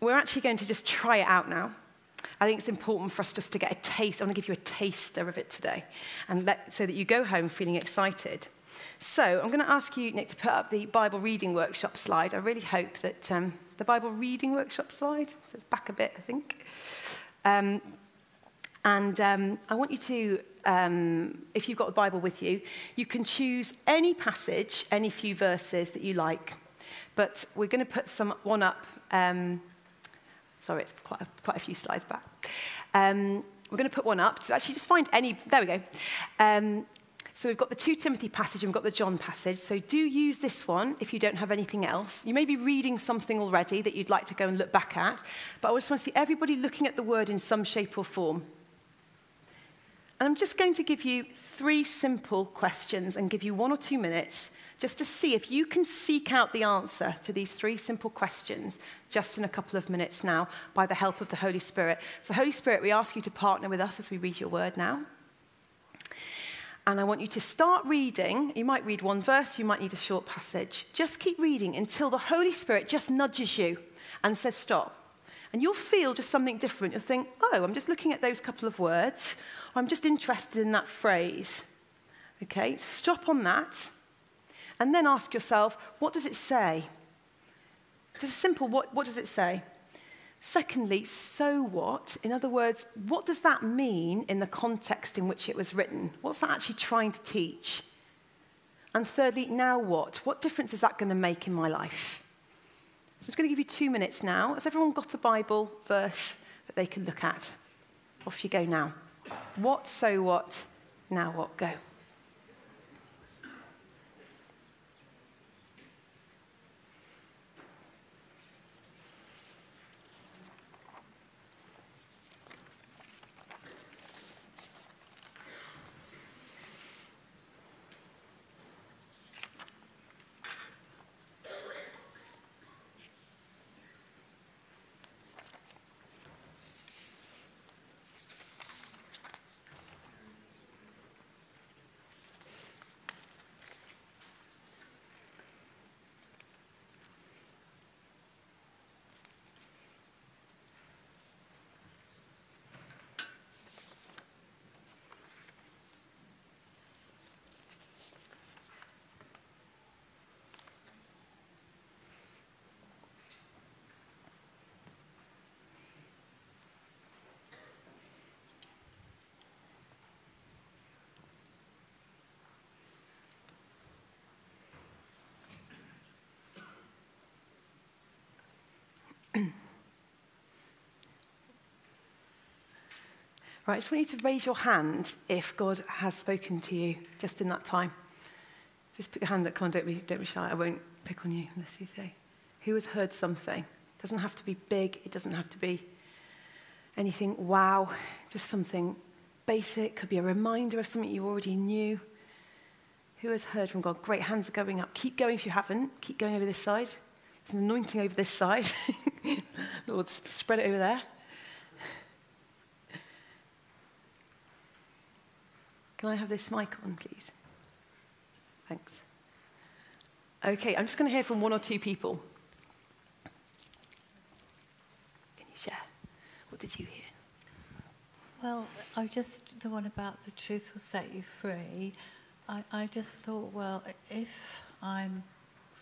we're 0.00 0.16
actually 0.16 0.42
going 0.42 0.56
to 0.56 0.66
just 0.66 0.86
try 0.86 1.18
it 1.18 1.26
out 1.26 1.50
now. 1.50 1.72
I 2.44 2.46
think 2.46 2.58
it's 2.58 2.68
important 2.68 3.10
for 3.10 3.22
us 3.22 3.32
just 3.32 3.52
to 3.52 3.58
get 3.58 3.72
a 3.72 3.74
taste. 3.76 4.20
I 4.20 4.26
want 4.26 4.36
to 4.36 4.38
give 4.38 4.48
you 4.48 4.52
a 4.52 4.64
taster 4.64 5.26
of 5.26 5.38
it 5.38 5.48
today, 5.48 5.82
and 6.28 6.44
let, 6.44 6.74
so 6.74 6.84
that 6.84 6.92
you 6.92 7.06
go 7.06 7.24
home 7.24 7.48
feeling 7.48 7.76
excited. 7.76 8.48
So 8.98 9.40
I'm 9.42 9.48
going 9.48 9.64
to 9.64 9.70
ask 9.70 9.96
you, 9.96 10.12
Nick, 10.12 10.28
to 10.28 10.36
put 10.36 10.50
up 10.50 10.68
the 10.68 10.84
Bible 10.84 11.20
reading 11.20 11.54
workshop 11.54 11.96
slide. 11.96 12.34
I 12.34 12.36
really 12.36 12.60
hope 12.60 12.98
that 12.98 13.32
um, 13.32 13.54
the 13.78 13.84
Bible 13.86 14.10
reading 14.10 14.52
workshop 14.52 14.92
slide, 14.92 15.30
so 15.30 15.52
it's 15.54 15.64
back 15.64 15.88
a 15.88 15.94
bit, 15.94 16.12
I 16.18 16.20
think. 16.20 16.66
Um, 17.46 17.80
and 18.84 19.18
um, 19.20 19.58
I 19.70 19.74
want 19.74 19.90
you 19.90 19.96
to, 19.96 20.40
um, 20.66 21.44
if 21.54 21.66
you've 21.66 21.78
got 21.78 21.88
a 21.88 21.92
Bible 21.92 22.20
with 22.20 22.42
you, 22.42 22.60
you 22.94 23.06
can 23.06 23.24
choose 23.24 23.72
any 23.86 24.12
passage, 24.12 24.84
any 24.90 25.08
few 25.08 25.34
verses 25.34 25.92
that 25.92 26.02
you 26.02 26.12
like. 26.12 26.58
But 27.16 27.46
we're 27.54 27.68
going 27.68 27.86
to 27.86 27.90
put 27.90 28.06
some 28.06 28.34
one 28.42 28.62
up 28.62 28.86
um, 29.12 29.62
Sorry, 30.64 30.80
it's 30.80 30.94
quite 31.02 31.20
a, 31.20 31.26
quite 31.42 31.58
a 31.58 31.60
few 31.60 31.74
slides 31.74 32.06
back. 32.06 32.50
Um, 32.94 33.44
we're 33.70 33.76
going 33.76 33.90
to 33.90 33.94
put 33.94 34.06
one 34.06 34.18
up 34.18 34.38
to 34.40 34.54
actually 34.54 34.72
just 34.72 34.86
find 34.86 35.06
any... 35.12 35.38
There 35.46 35.60
we 35.60 35.66
go. 35.66 35.80
Um, 36.38 36.86
so 37.34 37.50
we've 37.50 37.58
got 37.58 37.68
the 37.68 37.74
2 37.74 37.96
Timothy 37.96 38.30
passage 38.30 38.62
and 38.62 38.70
we've 38.70 38.74
got 38.74 38.82
the 38.82 38.90
John 38.90 39.18
passage. 39.18 39.58
So 39.58 39.78
do 39.78 39.98
use 39.98 40.38
this 40.38 40.66
one 40.66 40.96
if 41.00 41.12
you 41.12 41.18
don't 41.18 41.36
have 41.36 41.50
anything 41.50 41.84
else. 41.84 42.24
You 42.24 42.32
may 42.32 42.46
be 42.46 42.56
reading 42.56 42.98
something 42.98 43.38
already 43.38 43.82
that 43.82 43.94
you'd 43.94 44.08
like 44.08 44.24
to 44.26 44.34
go 44.34 44.48
and 44.48 44.56
look 44.56 44.72
back 44.72 44.96
at, 44.96 45.20
but 45.60 45.70
I 45.70 45.76
just 45.76 45.90
want 45.90 46.00
to 46.00 46.04
see 46.04 46.12
everybody 46.14 46.56
looking 46.56 46.86
at 46.86 46.96
the 46.96 47.02
word 47.02 47.28
in 47.28 47.38
some 47.38 47.62
shape 47.62 47.98
or 47.98 48.04
form. 48.04 48.44
And 50.18 50.28
I'm 50.28 50.36
just 50.36 50.56
going 50.56 50.72
to 50.74 50.82
give 50.82 51.04
you 51.04 51.26
three 51.34 51.84
simple 51.84 52.46
questions 52.46 53.16
and 53.16 53.28
give 53.28 53.42
you 53.42 53.52
one 53.54 53.70
or 53.70 53.76
two 53.76 53.98
minutes 53.98 54.50
just 54.78 54.98
to 54.98 55.04
see 55.04 55.34
if 55.34 55.50
you 55.50 55.66
can 55.66 55.84
seek 55.84 56.32
out 56.32 56.52
the 56.52 56.62
answer 56.62 57.14
to 57.22 57.32
these 57.32 57.52
three 57.52 57.76
simple 57.76 58.10
questions 58.10 58.78
just 59.08 59.38
in 59.38 59.44
a 59.44 59.48
couple 59.48 59.78
of 59.78 59.88
minutes 59.88 60.24
now 60.24 60.48
by 60.74 60.86
the 60.86 60.94
help 60.94 61.20
of 61.20 61.28
the 61.28 61.36
Holy 61.36 61.58
Spirit. 61.58 61.98
So, 62.20 62.34
Holy 62.34 62.52
Spirit, 62.52 62.82
we 62.82 62.90
ask 62.90 63.16
you 63.16 63.22
to 63.22 63.30
partner 63.30 63.68
with 63.68 63.80
us 63.80 63.98
as 63.98 64.10
we 64.10 64.18
read 64.18 64.40
your 64.40 64.48
word 64.48 64.76
now. 64.76 65.02
And 66.86 67.00
I 67.00 67.04
want 67.04 67.22
you 67.22 67.28
to 67.28 67.40
start 67.40 67.86
reading. 67.86 68.52
You 68.54 68.64
might 68.64 68.84
read 68.84 69.00
one 69.00 69.22
verse, 69.22 69.58
you 69.58 69.64
might 69.64 69.80
need 69.80 69.94
a 69.94 69.96
short 69.96 70.26
passage. 70.26 70.86
Just 70.92 71.18
keep 71.18 71.38
reading 71.38 71.76
until 71.76 72.10
the 72.10 72.18
Holy 72.18 72.52
Spirit 72.52 72.88
just 72.88 73.10
nudges 73.10 73.56
you 73.56 73.78
and 74.22 74.36
says, 74.36 74.54
Stop. 74.54 74.94
And 75.52 75.62
you'll 75.62 75.72
feel 75.72 76.14
just 76.14 76.30
something 76.30 76.58
different. 76.58 76.92
You'll 76.92 77.00
think, 77.00 77.28
Oh, 77.40 77.64
I'm 77.64 77.74
just 77.74 77.88
looking 77.88 78.12
at 78.12 78.20
those 78.20 78.40
couple 78.40 78.68
of 78.68 78.78
words. 78.78 79.36
I'm 79.74 79.88
just 79.88 80.04
interested 80.04 80.60
in 80.60 80.72
that 80.72 80.88
phrase. 80.88 81.64
Okay, 82.42 82.76
stop 82.76 83.28
on 83.28 83.44
that. 83.44 83.90
And 84.80 84.94
then 84.94 85.06
ask 85.06 85.32
yourself, 85.32 85.76
What 85.98 86.12
does 86.12 86.26
it 86.26 86.34
say? 86.34 86.84
Just 88.18 88.32
a 88.32 88.36
simple, 88.36 88.68
what, 88.68 88.94
what 88.94 89.06
does 89.06 89.16
it 89.16 89.26
say? 89.26 89.62
Secondly, 90.40 91.04
so 91.04 91.62
what? 91.62 92.16
In 92.22 92.30
other 92.30 92.48
words, 92.48 92.86
what 93.08 93.26
does 93.26 93.40
that 93.40 93.62
mean 93.62 94.24
in 94.28 94.40
the 94.40 94.46
context 94.46 95.16
in 95.16 95.26
which 95.26 95.48
it 95.48 95.56
was 95.56 95.74
written? 95.74 96.10
What's 96.20 96.38
that 96.40 96.50
actually 96.50 96.76
trying 96.76 97.12
to 97.12 97.20
teach? 97.22 97.82
And 98.94 99.08
thirdly, 99.08 99.46
now 99.46 99.78
what? 99.78 100.20
What 100.24 100.42
difference 100.42 100.72
is 100.74 100.82
that 100.82 100.98
going 100.98 101.08
to 101.08 101.14
make 101.14 101.46
in 101.46 101.54
my 101.54 101.68
life? 101.68 102.22
So 103.20 103.24
I'm 103.24 103.26
just 103.28 103.38
going 103.38 103.48
to 103.48 103.52
give 103.52 103.58
you 103.58 103.64
two 103.64 103.90
minutes 103.90 104.22
now. 104.22 104.54
Has 104.54 104.66
everyone 104.66 104.92
got 104.92 105.14
a 105.14 105.18
Bible 105.18 105.72
verse 105.86 106.36
that 106.66 106.76
they 106.76 106.86
can 106.86 107.04
look 107.04 107.24
at? 107.24 107.50
Off 108.26 108.44
you 108.44 108.50
go 108.50 108.64
now. 108.64 108.92
What, 109.56 109.88
so 109.88 110.22
what, 110.22 110.66
now 111.08 111.32
what, 111.32 111.56
go. 111.56 111.70
Right, 183.66 183.76
I 183.76 183.78
just 183.78 183.90
want 183.90 184.10
you 184.10 184.18
to 184.18 184.24
raise 184.24 184.44
your 184.44 184.56
hand 184.56 185.14
if 185.26 185.56
God 185.56 185.82
has 185.86 186.14
spoken 186.14 186.60
to 186.62 186.76
you 186.76 186.96
just 187.18 187.40
in 187.40 187.48
that 187.48 187.64
time. 187.64 187.92
Just 188.94 189.10
put 189.10 189.22
your 189.22 189.28
hand 189.30 189.46
up. 189.46 189.54
Come 189.54 189.66
on, 189.66 189.70
don't 189.70 189.86
be, 189.86 189.94
don't 190.06 190.20
be 190.20 190.26
shy. 190.26 190.50
I 190.50 190.52
won't 190.52 190.82
pick 191.06 191.24
on 191.24 191.32
you 191.32 191.46
unless 191.56 191.80
you 191.80 191.86
say. 191.96 192.12
Who 192.66 192.74
has 192.74 192.84
heard 192.84 193.14
something? 193.14 193.60
It 193.60 194.02
doesn't 194.02 194.18
have 194.18 194.34
to 194.36 194.44
be 194.44 194.54
big. 194.68 195.00
It 195.04 195.12
doesn't 195.12 195.32
have 195.32 195.48
to 195.48 195.56
be 195.56 195.82
anything 196.98 197.46
wow. 197.46 197.88
Just 198.28 198.50
something 198.50 198.96
basic. 199.46 199.96
Could 199.96 200.10
be 200.10 200.18
a 200.18 200.22
reminder 200.22 200.78
of 200.78 200.86
something 200.86 201.10
you 201.10 201.26
already 201.26 201.56
knew. 201.56 201.98
Who 203.22 203.30
has 203.30 203.44
heard 203.44 203.70
from 203.70 203.80
God? 203.80 204.02
Great, 204.02 204.20
hands 204.20 204.46
are 204.46 204.52
going 204.52 204.82
up. 204.82 204.92
Keep 204.92 205.16
going 205.16 205.36
if 205.36 205.46
you 205.46 205.52
haven't. 205.52 206.02
Keep 206.02 206.18
going 206.18 206.34
over 206.34 206.44
this 206.44 206.58
side. 206.58 206.90
There's 207.46 207.54
an 207.54 207.60
anointing 207.60 208.02
over 208.02 208.14
this 208.14 208.28
side. 208.28 208.66
Lord, 209.86 210.10
spread 210.10 210.58
it 210.58 210.66
over 210.66 210.76
there. 210.76 211.00
Can 216.04 216.12
I 216.12 216.16
have 216.16 216.28
this 216.28 216.50
mic 216.50 216.68
on, 216.84 216.96
please? 216.96 217.30
Thanks. 218.68 218.92
Okay, 220.44 220.76
I'm 220.76 220.84
just 220.84 220.98
going 220.98 221.10
to 221.10 221.14
hear 221.14 221.24
from 221.24 221.40
one 221.40 221.50
or 221.50 221.58
two 221.58 221.78
people. 221.78 222.20
Can 225.38 225.46
you 225.50 225.56
share? 225.58 225.80
What 226.50 226.60
did 226.60 226.78
you 226.78 226.84
hear? 226.84 227.06
Well, 228.42 228.66
I 228.94 229.06
just, 229.06 229.58
the 229.60 229.70
one 229.70 229.86
about 229.86 230.22
the 230.24 230.30
truth 230.32 230.72
will 230.74 230.82
set 230.82 231.06
you 231.14 231.22
free. 231.22 231.94
I, 232.50 232.62
I 232.70 232.86
just 232.88 233.14
thought, 233.14 233.54
well, 233.54 233.82
if 234.10 234.62
I'm 234.82 235.22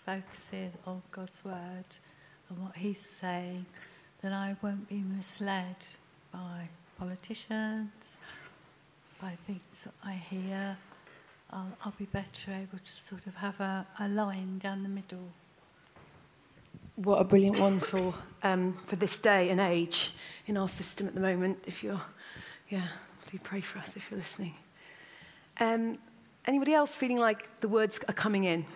focusing 0.06 0.70
on 0.86 1.02
God's 1.10 1.44
word 1.44 1.96
and 2.48 2.58
what 2.60 2.76
He's 2.76 3.00
saying, 3.00 3.66
then 4.20 4.32
I 4.32 4.54
won't 4.62 4.88
be 4.88 5.02
misled 5.02 5.84
by 6.32 6.68
politicians 6.96 8.18
by 9.22 9.36
things 9.46 9.84
that 9.84 9.94
I 10.04 10.14
hear, 10.14 10.76
I'll, 11.52 11.68
I'll 11.84 11.94
be 11.96 12.06
better 12.06 12.50
able 12.50 12.78
to 12.78 12.92
sort 12.92 13.24
of 13.28 13.36
have 13.36 13.60
a, 13.60 13.86
a 14.00 14.08
line 14.08 14.58
down 14.58 14.82
the 14.82 14.88
middle. 14.88 15.28
What 16.96 17.20
a 17.20 17.24
brilliant 17.24 17.60
one 17.60 17.78
for, 17.78 18.14
um, 18.42 18.78
for 18.84 18.96
this 18.96 19.16
day 19.16 19.48
and 19.50 19.60
age 19.60 20.10
in 20.48 20.56
our 20.56 20.68
system 20.68 21.06
at 21.06 21.14
the 21.14 21.20
moment. 21.20 21.62
If 21.66 21.84
you're, 21.84 22.00
yeah, 22.68 22.88
do 23.30 23.38
pray 23.38 23.60
for 23.60 23.78
us 23.78 23.92
if 23.96 24.10
you're 24.10 24.18
listening. 24.18 24.56
Um, 25.60 25.98
anybody 26.44 26.74
else 26.74 26.92
feeling 26.92 27.18
like 27.18 27.60
the 27.60 27.68
words 27.68 28.00
are 28.08 28.14
coming 28.14 28.42
in? 28.42 28.66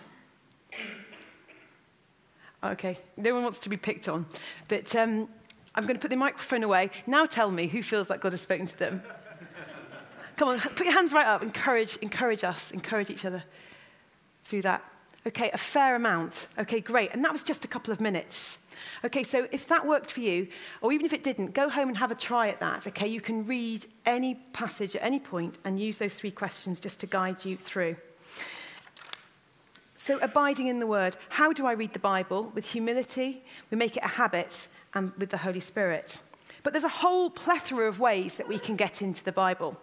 Okay, 2.63 2.99
no 3.17 3.35
one 3.35 3.43
wants 3.43 3.59
to 3.61 3.69
be 3.69 3.77
picked 3.77 4.09
on. 4.09 4.27
But 4.69 4.95
um, 4.95 5.29
I'm 5.75 5.87
going 5.87 5.97
to 5.97 6.01
put 6.01 6.11
the 6.11 6.17
microphone 6.17 6.63
away. 6.63 6.91
Now 7.05 7.27
tell 7.27 7.51
me 7.51 7.67
who 7.67 7.83
feels 7.83 8.09
like 8.09 8.21
God 8.21 8.33
has 8.33 8.43
spoken 8.43 8.67
to 8.67 8.79
them. 8.79 9.03
Come 10.37 10.49
on, 10.49 10.61
put 10.61 10.85
your 10.85 10.93
hands 10.93 11.13
right 11.13 11.27
up. 11.27 11.43
Encourage, 11.43 11.97
encourage 11.99 12.45
us, 12.45 12.71
encourage 12.71 13.11
each 13.11 13.25
other 13.25 13.45
through 14.45 14.63
that. 14.63 14.85
Okay, 15.27 15.51
a 15.53 15.59
fair 15.59 15.97
amount. 15.97 16.47
Okay, 16.59 16.81
great. 16.81 17.11
And 17.13 17.25
that 17.25 17.33
was 17.33 17.43
just 17.43 17.65
a 17.65 17.69
couple 17.69 17.93
of 17.93 18.01
minutes. 18.01 18.59
Okay, 19.05 19.25
so 19.25 19.49
if 19.51 19.67
that 19.69 19.87
worked 19.87 20.11
for 20.11 20.21
you, 20.21 20.49
or 20.81 20.93
even 20.93 21.07
if 21.07 21.13
it 21.13 21.25
didn't, 21.25 21.55
go 21.55 21.69
home 21.69 21.89
and 21.89 21.97
have 21.99 22.11
a 22.11 22.15
try 22.15 22.49
at 22.49 22.61
that. 22.61 22.87
Okay, 22.87 23.09
you 23.09 23.21
can 23.21 23.47
read 23.47 23.87
any 24.05 24.37
passage 24.53 24.95
at 24.95 25.03
any 25.03 25.19
point 25.19 25.59
and 25.65 25.81
use 25.81 25.99
those 25.99 26.15
three 26.15 26.31
questions 26.31 26.79
just 26.79 27.01
to 27.01 27.07
guide 27.07 27.45
you 27.45 27.57
through. 27.57 27.97
So, 29.97 30.19
abiding 30.19 30.69
in 30.69 30.79
the 30.79 30.87
Word. 30.87 31.17
How 31.31 31.53
do 31.53 31.67
I 31.67 31.73
read 31.73 31.95
the 31.95 31.99
Bible? 31.99 32.53
With 32.55 32.67
humility, 32.67 33.43
we 33.71 33.79
make 33.79 33.97
it 33.97 34.05
a 34.05 34.09
habit, 34.09 34.69
and 34.95 35.13
with 35.17 35.31
the 35.31 35.39
Holy 35.39 35.61
Spirit. 35.61 36.21
But 36.63 36.73
there's 36.73 36.85
a 36.85 36.89
whole 36.89 37.31
plethora 37.31 37.89
of 37.89 37.99
ways 37.99 38.37
that 38.37 38.47
we 38.47 38.59
can 38.59 38.77
get 38.77 39.01
into 39.01 39.25
the 39.25 39.33
Bible. 39.33 39.77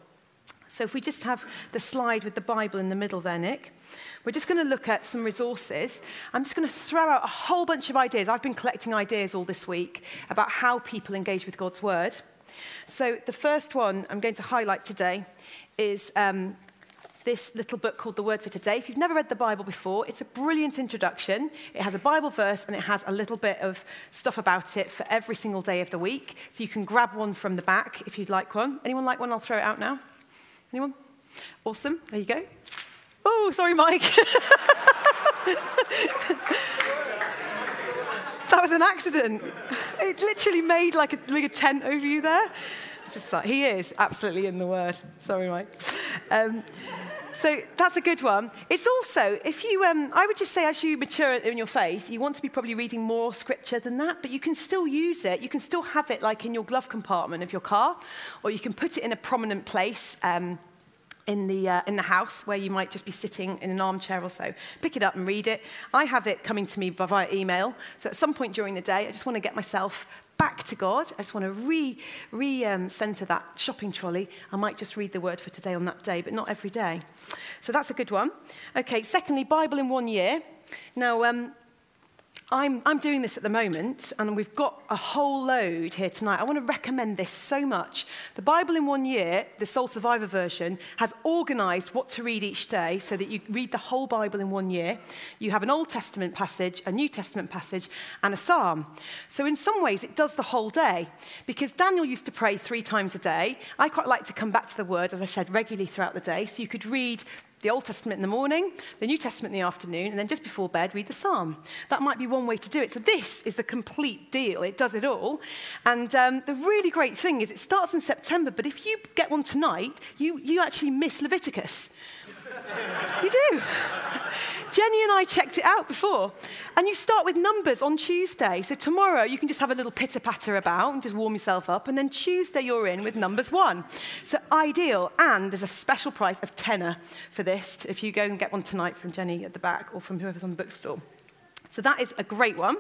So 0.74 0.84
if 0.84 0.96
we 0.96 1.02
just 1.02 1.24
have 1.24 1.46
the 1.72 1.80
slide 1.80 2.24
with 2.24 2.34
the 2.34 2.42
Bible 2.42 2.80
in 2.80 2.90
the 2.90 2.96
middle 2.96 3.22
there, 3.22 3.38
Nick, 3.38 3.72
we're 4.26 4.32
just 4.32 4.48
going 4.48 4.58
to 4.58 4.68
look 4.68 4.90
at 4.90 5.06
some 5.06 5.24
resources. 5.24 6.02
I'm 6.34 6.44
just 6.44 6.56
going 6.56 6.68
to 6.68 6.74
throw 6.74 7.12
out 7.12 7.24
a 7.24 7.28
whole 7.28 7.64
bunch 7.64 7.92
of 7.92 7.96
ideas. 7.96 8.28
I've 8.28 8.42
been 8.42 8.56
collecting 8.56 8.92
ideas 8.92 9.36
all 9.36 9.44
this 9.44 9.68
week 9.68 10.02
about 10.32 10.50
how 10.50 10.80
people 10.80 11.14
engage 11.14 11.46
with 11.46 11.58
God's 11.58 11.84
Word. 11.84 12.16
So 12.88 13.20
the 13.28 13.32
first 13.32 13.76
one 13.76 14.08
I'm 14.10 14.20
going 14.20 14.34
to 14.34 14.42
highlight 14.42 14.84
today 14.84 15.26
is 15.78 16.12
um, 16.16 16.58
this 17.24 17.54
little 17.54 17.78
book 17.78 18.00
called 18.00 18.16
The 18.16 18.24
Word 18.24 18.42
for 18.42 18.50
Today. 18.50 18.78
If 18.78 18.90
you've 18.90 18.98
never 18.98 19.14
read 19.14 19.30
the 19.30 19.36
Bible 19.36 19.64
before, 19.64 20.08
it's 20.08 20.22
a 20.22 20.26
brilliant 20.26 20.80
introduction. 20.80 21.52
It 21.76 21.84
has 21.84 21.94
a 21.94 22.00
Bible 22.00 22.32
verse 22.32 22.66
and 22.66 22.76
it 22.76 22.82
has 22.82 23.04
a 23.06 23.12
little 23.12 23.38
bit 23.38 23.60
of 23.60 23.86
stuff 24.10 24.40
about 24.40 24.76
it 24.76 24.90
for 24.90 25.06
every 25.12 25.36
single 25.36 25.62
day 25.62 25.82
of 25.82 25.92
the 25.92 26.00
week. 26.00 26.36
So 26.50 26.64
you 26.64 26.68
can 26.68 26.84
grab 26.84 27.14
one 27.14 27.36
from 27.36 27.58
the 27.58 27.62
back 27.62 28.02
if 28.08 28.18
you'd 28.18 28.32
like 28.32 28.56
one. 28.56 28.80
Anyone 28.84 29.06
like 29.06 29.20
one? 29.20 29.32
I'll 29.32 29.40
throw 29.40 29.60
it 29.60 29.62
out 29.62 29.78
now. 29.78 30.00
Anyone? 30.74 30.96
Awesome. 31.64 32.02
There 32.10 32.20
you 32.20 32.26
go. 32.26 32.42
Oh, 33.24 33.52
sorry, 33.54 33.76
Mike. 33.76 34.02
that 38.50 38.60
was 38.60 38.72
an 38.72 38.82
accident. 38.82 39.44
It 40.02 40.20
literally 40.20 40.64
made 40.64 40.96
like 40.96 41.14
a, 41.14 41.20
like 41.32 41.44
a 41.44 41.50
tent 41.50 41.84
over 41.84 42.08
you 42.08 42.24
there. 42.24 42.52
It's 43.06 43.14
just 43.14 43.32
like, 43.32 43.46
he 43.46 43.66
is 43.66 43.94
absolutely 44.00 44.48
in 44.48 44.58
the 44.58 44.66
word. 44.66 44.96
Sorry, 45.20 45.48
Mike. 45.48 45.68
Um, 46.32 46.64
so 47.34 47.62
that's 47.78 47.98
a 47.98 48.02
good 48.02 48.22
one. 48.22 48.52
It's 48.70 48.88
also, 48.88 49.40
if 49.44 49.64
you, 49.64 49.84
um, 49.84 50.12
I 50.14 50.26
would 50.26 50.38
just 50.38 50.52
say, 50.52 50.66
as 50.66 50.84
you 50.84 50.98
mature 50.98 51.34
in 51.34 51.58
your 51.58 51.68
faith, 51.68 52.10
you 52.10 52.20
want 52.20 52.36
to 52.36 52.42
be 52.42 52.50
probably 52.50 52.76
reading 52.76 53.02
more 53.02 53.34
scripture 53.34 53.80
than 53.80 53.98
that, 53.98 54.22
but 54.22 54.32
you 54.32 54.40
can 54.40 54.56
still 54.56 54.88
use 54.88 55.26
it. 55.26 55.42
You 55.42 55.50
can 55.50 55.60
still 55.60 55.82
have 55.82 56.12
it 56.12 56.22
like 56.22 56.46
in 56.46 56.54
your 56.54 56.64
glove 56.64 56.90
compartment 56.90 57.44
of 57.44 57.52
your 57.52 57.62
car, 57.62 57.98
or 58.44 58.52
you 58.52 58.60
can 58.60 58.74
put 58.74 58.98
it 58.98 59.04
in 59.04 59.12
a 59.12 59.18
prominent 59.18 59.66
place. 59.66 60.18
Um, 60.24 60.60
in 61.28 61.48
the, 61.48 61.70
uh, 61.70 61.82
in 61.88 61.96
the 61.96 62.02
house 62.02 62.46
where 62.46 62.58
you 62.58 62.70
might 62.70 62.92
just 62.92 63.06
be 63.06 63.12
sitting 63.12 63.58
in 63.60 63.70
an 63.72 63.80
armchair 63.80 64.22
or 64.22 64.30
so. 64.30 64.54
Pick 64.82 64.98
it 64.98 65.04
up 65.04 65.16
and 65.16 65.26
read 65.26 65.48
it. 65.48 65.62
I 65.94 66.04
have 66.04 66.28
it 66.28 66.44
coming 66.44 66.66
to 66.66 66.80
me 66.80 66.90
via 66.90 67.32
email. 67.32 67.76
So 67.96 68.10
at 68.10 68.16
some 68.18 68.34
point 68.34 68.54
during 68.54 68.74
the 68.74 68.82
day, 68.82 69.08
I 69.08 69.12
just 69.12 69.26
want 69.26 69.38
to 69.38 69.40
get 69.40 69.56
myself 69.56 70.06
back 70.38 70.64
to 70.64 70.76
God. 70.76 71.08
I 71.14 71.22
just 71.22 71.34
want 71.34 71.46
to 71.46 71.52
re, 71.52 71.98
re 72.32 72.66
um, 72.66 72.90
center 72.90 73.26
that 73.26 73.52
shopping 73.56 73.92
trolley. 73.92 74.30
I 74.52 74.58
might 74.58 74.78
just 74.78 74.98
read 74.98 75.14
the 75.14 75.22
word 75.22 75.40
for 75.40 75.50
today 75.50 75.74
on 75.74 75.86
that 75.86 76.04
day, 76.04 76.22
but 76.22 76.34
not 76.34 76.50
every 76.50 76.70
day. 76.70 77.02
So 77.62 77.72
that's 77.72 77.90
a 77.90 77.94
good 77.94 78.12
one. 78.12 78.32
Okay, 78.76 79.04
secondly, 79.04 79.44
Bible 79.44 79.80
in 79.80 79.90
one 79.90 80.08
year. 80.08 80.42
Now, 80.96 81.24
um, 81.24 81.54
I'm, 82.52 82.82
I'm 82.86 83.00
doing 83.00 83.22
this 83.22 83.38
at 83.38 83.44
the 83.44 83.50
moment, 83.50 84.12
and 84.20 84.36
we've 84.36 84.54
got 84.54 84.84
a 84.90 84.96
whole 84.96 85.46
load 85.46 85.94
here 85.94 86.10
tonight. 86.10 86.40
I 86.40 86.44
want 86.44 86.58
to 86.58 86.66
recommend 86.66 87.16
this 87.18 87.32
so 87.32 87.66
much. 87.66 88.06
The 88.36 88.42
Bible 88.42 88.76
in 88.76 88.86
One 88.86 89.06
Year, 89.06 89.46
the 89.60 89.66
Soul 89.66 89.88
Survivor 89.88 90.26
version, 90.26 90.78
has 90.98 91.14
organized 91.24 91.94
what 91.94 92.10
to 92.10 92.24
read 92.24 92.44
each 92.44 92.68
day 92.68 93.00
so 93.00 93.16
that 93.16 93.30
you 93.30 93.40
read 93.50 93.72
the 93.72 93.78
whole 93.78 94.08
Bible 94.08 94.42
in 94.42 94.50
one 94.50 94.70
year. 94.70 95.00
You 95.40 95.52
have 95.52 95.64
an 95.64 95.70
Old 95.70 95.90
Testament 95.90 96.34
passage, 96.34 96.82
a 96.86 96.92
New 96.92 97.08
Testament 97.08 97.50
passage, 97.50 97.90
and 98.22 98.34
a 98.34 98.38
psalm. 98.38 98.88
So, 99.30 99.46
in 99.46 99.56
some 99.56 99.82
ways, 99.82 100.04
it 100.04 100.16
does 100.16 100.36
the 100.36 100.44
whole 100.44 100.70
day. 100.70 101.08
Because 101.46 101.72
Daniel 101.72 102.06
used 102.06 102.26
to 102.26 102.32
pray 102.32 102.58
three 102.58 102.82
times 102.82 103.16
a 103.16 103.20
day. 103.20 103.58
I 103.80 103.88
quite 103.88 104.08
like 104.08 104.26
to 104.26 104.34
come 104.34 104.52
back 104.52 104.70
to 104.70 104.78
the 104.78 104.86
word, 104.86 105.14
as 105.14 105.22
I 105.22 105.26
said, 105.26 105.54
regularly 105.54 105.88
throughout 105.88 106.14
the 106.14 106.20
day. 106.20 106.46
So, 106.46 106.62
you 106.62 106.68
could 106.68 106.86
read 106.86 107.24
the 107.64 107.70
Old 107.70 107.86
Testament 107.86 108.20
in 108.20 108.22
the 108.22 108.28
morning, 108.28 108.72
the 109.00 109.08
New 109.08 109.18
Testament 109.18 109.54
in 109.54 109.60
the 109.60 109.66
afternoon, 109.66 110.12
and 110.12 110.20
then 110.20 110.28
just 110.28 110.44
before 110.44 110.70
bed, 110.70 110.94
read 110.94 111.08
the 111.08 111.14
Psalm. 111.14 111.58
That 111.90 112.02
might 112.02 112.20
be 112.20 112.28
one 112.28 112.46
way 112.46 112.58
to 112.58 112.70
do 112.70 112.82
it. 112.82 112.92
So 112.92 113.00
this 113.00 113.42
is 113.44 113.56
the 113.56 113.64
complete 113.64 114.32
deal. 114.32 114.62
It 114.62 114.78
does 114.78 114.94
it 114.94 115.04
all. 115.04 115.42
And 115.86 116.14
um, 116.14 116.44
the 116.46 116.54
really 116.54 116.92
great 116.92 117.18
thing 117.18 117.42
is 117.42 117.50
it 117.50 117.60
starts 117.60 117.94
in 117.94 118.02
September, 118.02 118.52
but 118.52 118.66
if 118.66 118.86
you 118.86 118.98
get 119.16 119.32
one 119.32 119.44
tonight, 119.44 120.00
you, 120.18 120.38
you 120.40 120.62
actually 120.62 120.92
miss 120.92 121.22
Leviticus 121.22 121.90
you 123.24 123.30
do. 123.30 123.62
Jenny 124.74 125.04
and 125.04 125.12
I 125.12 125.24
checked 125.28 125.60
it 125.60 125.64
out 125.64 125.88
before. 125.88 126.32
And 126.76 126.88
you 126.88 126.96
start 126.96 127.26
with 127.26 127.36
numbers 127.36 127.84
on 127.84 127.96
Tuesday. 127.96 128.64
So 128.64 128.74
tomorrow 128.74 129.22
you 129.22 129.38
can 129.38 129.48
just 129.48 129.60
have 129.60 129.70
a 129.70 129.76
little 129.76 129.92
pitter 129.92 130.20
patter 130.20 130.58
about 130.58 130.94
and 130.94 131.04
just 131.04 131.14
warm 131.14 131.34
yourself 131.34 131.70
up. 131.70 131.88
And 131.88 131.96
then 131.96 132.10
Tuesday 132.10 132.62
you're 132.62 132.88
in 132.88 133.04
with 133.04 133.16
numbers 133.16 133.52
one. 133.52 133.84
So 134.24 134.40
ideal. 134.52 135.12
And 135.20 135.52
there's 135.52 135.62
a 135.62 135.68
special 135.68 136.12
price 136.12 136.40
of 136.42 136.56
tenner 136.56 136.98
for 137.30 137.44
this 137.44 137.86
if 137.88 138.02
you 138.02 138.12
go 138.12 138.24
and 138.24 138.40
get 138.40 138.52
one 138.52 138.64
tonight 138.64 138.98
from 138.98 139.12
Jenny 139.12 139.46
at 139.46 139.54
the 139.54 139.60
back 139.60 139.90
or 139.94 140.02
from 140.02 140.20
whoever's 140.20 140.44
on 140.44 140.50
the 140.50 140.56
bookstore. 140.56 141.00
So 141.70 141.82
that 141.84 142.02
is 142.02 142.14
a 142.18 142.24
great 142.24 142.58
one. 142.58 142.78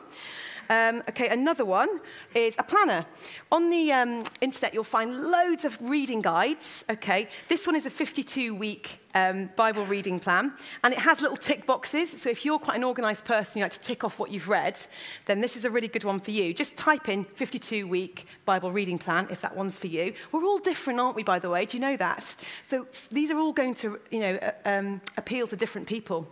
Um, 0.69 1.04
okay, 1.10 1.30
another 1.30 1.65
one 1.65 1.89
is 2.34 2.56
a 2.58 2.63
planner. 2.63 3.06
On 3.52 3.69
the 3.69 3.91
um, 3.91 4.26
internet, 4.41 4.73
you'll 4.73 4.84
find 4.84 5.19
loads 5.32 5.65
of 5.65 5.78
reading 5.82 6.21
guides. 6.21 6.86
Okay, 6.89 7.30
this 7.47 7.67
one 7.67 7.76
is 7.76 7.86
a 7.86 7.89
52-week 7.89 8.99
um, 9.15 9.49
Bible 9.56 9.86
reading 9.86 10.19
plan, 10.19 10.54
and 10.84 10.93
it 10.93 10.99
has 10.99 11.21
little 11.21 11.38
tick 11.38 11.65
boxes. 11.65 12.10
So 12.21 12.30
if 12.30 12.45
you're 12.45 12.60
quite 12.60 12.78
an 12.78 12.84
organised 12.84 13.26
person, 13.26 13.60
you 13.60 13.65
like 13.65 13.73
to 13.73 13.80
tick 13.80 14.04
off 14.04 14.19
what 14.19 14.32
you've 14.32 14.49
read, 14.49 14.80
then 15.26 15.41
this 15.41 15.56
is 15.56 15.65
a 15.65 15.69
really 15.69 15.88
good 15.88 16.04
one 16.04 16.19
for 16.19 16.32
you. 16.32 16.54
Just 16.54 16.76
type 16.78 17.10
in 17.10 17.26
52-week 17.26 18.26
Bible 18.45 18.71
reading 18.71 18.97
plan 18.97 19.28
if 19.30 19.41
that 19.41 19.56
one's 19.56 19.78
for 19.78 19.88
you. 19.88 20.13
We're 20.32 20.45
all 20.45 20.60
different, 20.60 20.99
aren't 20.99 21.15
we? 21.15 21.23
By 21.23 21.39
the 21.39 21.49
way, 21.49 21.65
do 21.65 21.78
you 21.78 21.82
know 21.82 21.97
that? 21.97 22.36
So 22.63 22.88
these 23.12 23.32
are 23.32 23.38
all 23.38 23.54
going 23.54 23.76
to, 23.76 23.99
you 24.12 24.19
know, 24.19 24.36
uh, 24.36 24.52
um, 24.65 25.02
appeal 25.17 25.47
to 25.47 25.56
different 25.56 25.88
people. 25.88 26.28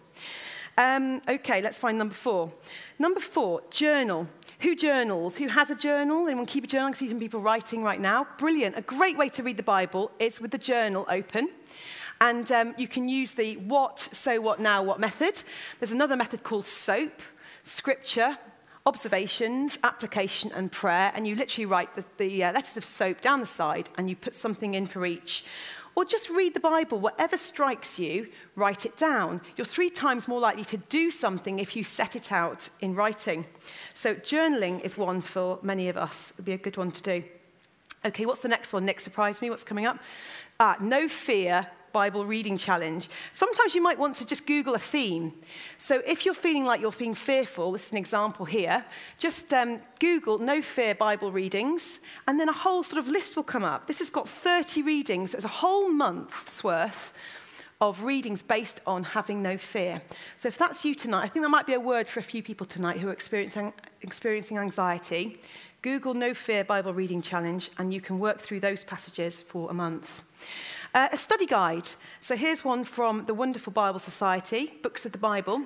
Um, 0.77 1.21
okay, 1.27 1.61
let's 1.61 1.77
find 1.77 1.97
number 1.97 2.13
four. 2.13 2.51
Number 2.97 3.19
four, 3.19 3.61
journal. 3.69 4.27
Who 4.59 4.75
journals? 4.75 5.37
Who 5.37 5.47
has 5.47 5.69
a 5.69 5.75
journal? 5.75 6.27
Anyone 6.27 6.45
keep 6.45 6.63
a 6.63 6.67
journal? 6.67 6.89
I 6.89 6.93
see 6.93 7.09
some 7.09 7.19
people 7.19 7.41
writing 7.41 7.83
right 7.83 7.99
now. 7.99 8.27
Brilliant. 8.37 8.77
A 8.77 8.81
great 8.81 9.17
way 9.17 9.29
to 9.29 9.43
read 9.43 9.57
the 9.57 9.63
Bible 9.63 10.11
is 10.19 10.39
with 10.39 10.51
the 10.51 10.57
journal 10.57 11.05
open. 11.09 11.49
And 12.21 12.51
um, 12.51 12.75
you 12.77 12.87
can 12.87 13.09
use 13.09 13.31
the 13.31 13.57
what, 13.57 13.99
so 13.99 14.39
what, 14.39 14.59
now 14.59 14.83
what 14.83 14.99
method. 14.99 15.41
There's 15.79 15.91
another 15.91 16.15
method 16.15 16.43
called 16.43 16.67
SOAP, 16.67 17.21
scripture, 17.63 18.37
observations, 18.85 19.77
application, 19.83 20.51
and 20.53 20.71
prayer. 20.71 21.11
And 21.15 21.27
you 21.27 21.35
literally 21.35 21.65
write 21.65 21.95
the, 21.95 22.05
the 22.17 22.43
uh, 22.43 22.53
letters 22.53 22.77
of 22.77 22.85
SOAP 22.85 23.21
down 23.21 23.39
the 23.39 23.45
side 23.45 23.89
and 23.97 24.09
you 24.09 24.15
put 24.15 24.35
something 24.35 24.75
in 24.75 24.87
for 24.87 25.05
each. 25.05 25.43
Or 26.01 26.05
just 26.05 26.31
read 26.31 26.55
the 26.55 26.59
Bible. 26.59 26.99
Whatever 26.99 27.37
strikes 27.37 27.99
you, 27.99 28.29
write 28.55 28.87
it 28.87 28.97
down. 28.97 29.39
You're 29.55 29.65
three 29.65 29.91
times 29.91 30.27
more 30.27 30.39
likely 30.39 30.65
to 30.65 30.77
do 30.77 31.11
something 31.11 31.59
if 31.59 31.75
you 31.75 31.83
set 31.83 32.15
it 32.15 32.31
out 32.31 32.69
in 32.79 32.95
writing. 32.95 33.45
So, 33.93 34.15
journaling 34.15 34.81
is 34.81 34.97
one 34.97 35.21
for 35.21 35.59
many 35.61 35.89
of 35.89 35.97
us. 35.97 36.31
It 36.31 36.37
would 36.37 36.45
be 36.45 36.53
a 36.53 36.57
good 36.57 36.75
one 36.75 36.89
to 36.89 37.03
do. 37.03 37.23
Okay, 38.03 38.25
what's 38.25 38.39
the 38.39 38.47
next 38.47 38.73
one? 38.73 38.83
Nick 38.83 38.99
surprised 38.99 39.43
me. 39.43 39.51
What's 39.51 39.63
coming 39.63 39.85
up? 39.85 39.99
Ah, 40.59 40.75
no 40.81 41.07
fear, 41.07 41.67
Bible 41.91 42.25
reading 42.25 42.57
challenge. 42.57 43.09
Sometimes 43.33 43.75
you 43.75 43.81
might 43.81 43.99
want 43.99 44.15
to 44.17 44.25
just 44.25 44.45
Google 44.45 44.75
a 44.75 44.79
theme. 44.79 45.33
So 45.77 46.01
if 46.05 46.25
you're 46.25 46.33
feeling 46.33 46.65
like 46.65 46.81
you're 46.81 46.91
being 46.91 47.15
fearful, 47.15 47.71
this 47.71 47.87
is 47.87 47.91
an 47.91 47.97
example 47.97 48.45
here, 48.45 48.85
just 49.17 49.53
um, 49.53 49.79
Google 49.99 50.37
no 50.37 50.61
fear 50.61 50.95
Bible 50.95 51.31
readings, 51.31 51.99
and 52.27 52.39
then 52.39 52.49
a 52.49 52.53
whole 52.53 52.83
sort 52.83 52.99
of 52.99 53.07
list 53.07 53.35
will 53.35 53.43
come 53.43 53.63
up. 53.63 53.87
This 53.87 53.99
has 53.99 54.09
got 54.09 54.27
30 54.27 54.81
readings, 54.81 55.33
it's 55.33 55.45
a 55.45 55.49
whole 55.49 55.89
month's 55.89 56.63
worth 56.63 57.13
of 57.81 58.03
readings 58.03 58.43
based 58.43 58.79
on 58.85 59.03
having 59.03 59.41
no 59.41 59.57
fear. 59.57 60.01
So 60.37 60.47
if 60.47 60.57
that's 60.57 60.85
you 60.85 60.93
tonight, 60.93 61.23
I 61.23 61.27
think 61.27 61.43
that 61.43 61.49
might 61.49 61.65
be 61.65 61.73
a 61.73 61.79
word 61.79 62.07
for 62.07 62.19
a 62.19 62.23
few 62.23 62.43
people 62.43 62.65
tonight 62.65 62.99
who 62.99 63.09
are 63.09 63.13
experiencing, 63.13 63.73
experiencing 64.01 64.59
anxiety. 64.59 65.41
Google 65.81 66.13
No 66.13 66.35
Fear 66.35 66.65
Bible 66.65 66.93
Reading 66.93 67.23
Challenge 67.23 67.71
and 67.79 67.91
you 67.91 68.01
can 68.01 68.19
work 68.19 68.39
through 68.39 68.59
those 68.59 68.83
passages 68.83 69.41
for 69.41 69.71
a 69.71 69.73
month. 69.73 70.21
Uh, 70.93 71.07
a 71.13 71.17
study 71.17 71.45
guide. 71.45 71.87
So 72.19 72.35
here's 72.35 72.65
one 72.65 72.83
from 72.83 73.25
the 73.25 73.33
wonderful 73.33 73.71
Bible 73.71 73.99
Society, 73.99 74.73
Books 74.83 75.05
of 75.05 75.13
the 75.13 75.17
Bible. 75.17 75.61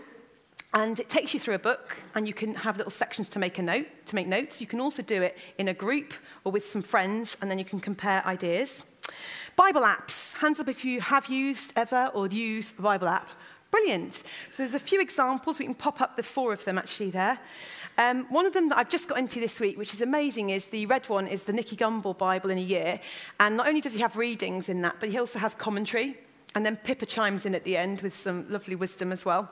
And 0.72 1.00
it 1.00 1.10
takes 1.10 1.34
you 1.34 1.40
through 1.40 1.56
a 1.56 1.60
book, 1.60 1.98
and 2.14 2.28
you 2.28 2.34
can 2.34 2.54
have 2.54 2.78
little 2.78 2.92
sections 2.92 3.28
to 3.30 3.40
make 3.40 3.58
a 3.58 3.64
note, 3.64 3.88
to 4.06 4.14
make 4.16 4.28
notes. 4.28 4.62
You 4.62 4.68
can 4.68 4.80
also 4.80 5.02
do 5.02 5.24
it 5.24 5.36
in 5.58 5.68
a 5.68 5.74
group 5.74 6.14
or 6.44 6.52
with 6.52 6.64
some 6.64 6.84
friends, 6.84 7.38
and 7.42 7.50
then 7.50 7.58
you 7.58 7.66
can 7.66 7.80
compare 7.80 8.24
ideas. 8.28 8.86
Bible 9.56 9.82
apps. 9.82 10.36
Hands 10.36 10.60
up 10.60 10.68
if 10.68 10.86
you 10.86 11.02
have 11.02 11.28
used 11.28 11.74
ever 11.76 12.12
or 12.14 12.28
use 12.28 12.72
a 12.78 12.82
Bible 12.84 13.08
app. 13.08 13.30
Brilliant. 13.72 14.14
So 14.52 14.58
there's 14.58 14.76
a 14.76 14.80
few 14.80 15.02
examples. 15.02 15.58
We 15.58 15.66
can 15.66 15.74
pop 15.74 16.02
up 16.02 16.18
the 16.18 16.24
four 16.24 16.54
of 16.54 16.64
them 16.66 16.78
actually 16.78 17.10
there. 17.10 17.40
Um, 17.98 18.26
one 18.30 18.46
of 18.46 18.54
them 18.54 18.70
that 18.70 18.78
I've 18.78 18.90
just 18.90 19.08
got 19.08 19.18
into 19.18 19.40
this 19.40 19.60
week, 19.60 19.78
which 19.78 19.94
is 19.94 20.02
amazing, 20.02 20.50
is 20.50 20.68
the 20.68 20.86
red 20.86 21.08
one 21.08 21.28
is 21.28 21.44
the 21.44 21.54
Nicky 21.54 21.76
Gumbel 21.76 22.18
Bible 22.18 22.50
in 22.50 22.58
a 22.58 22.62
year. 22.62 23.00
And 23.40 23.56
not 23.56 23.68
only 23.68 23.82
does 23.82 23.94
he 23.94 24.02
have 24.02 24.18
readings 24.18 24.68
in 24.68 24.82
that, 24.82 24.98
but 25.00 25.10
he 25.10 25.18
also 25.18 25.40
has 25.40 25.56
commentary. 25.56 26.18
And 26.56 26.66
then 26.66 26.76
Pippa 26.78 27.06
chimes 27.06 27.46
in 27.46 27.56
at 27.56 27.64
the 27.64 27.78
end 27.78 28.02
with 28.02 28.16
some 28.16 28.50
lovely 28.50 28.76
wisdom 28.76 29.12
as 29.12 29.24
well. 29.26 29.50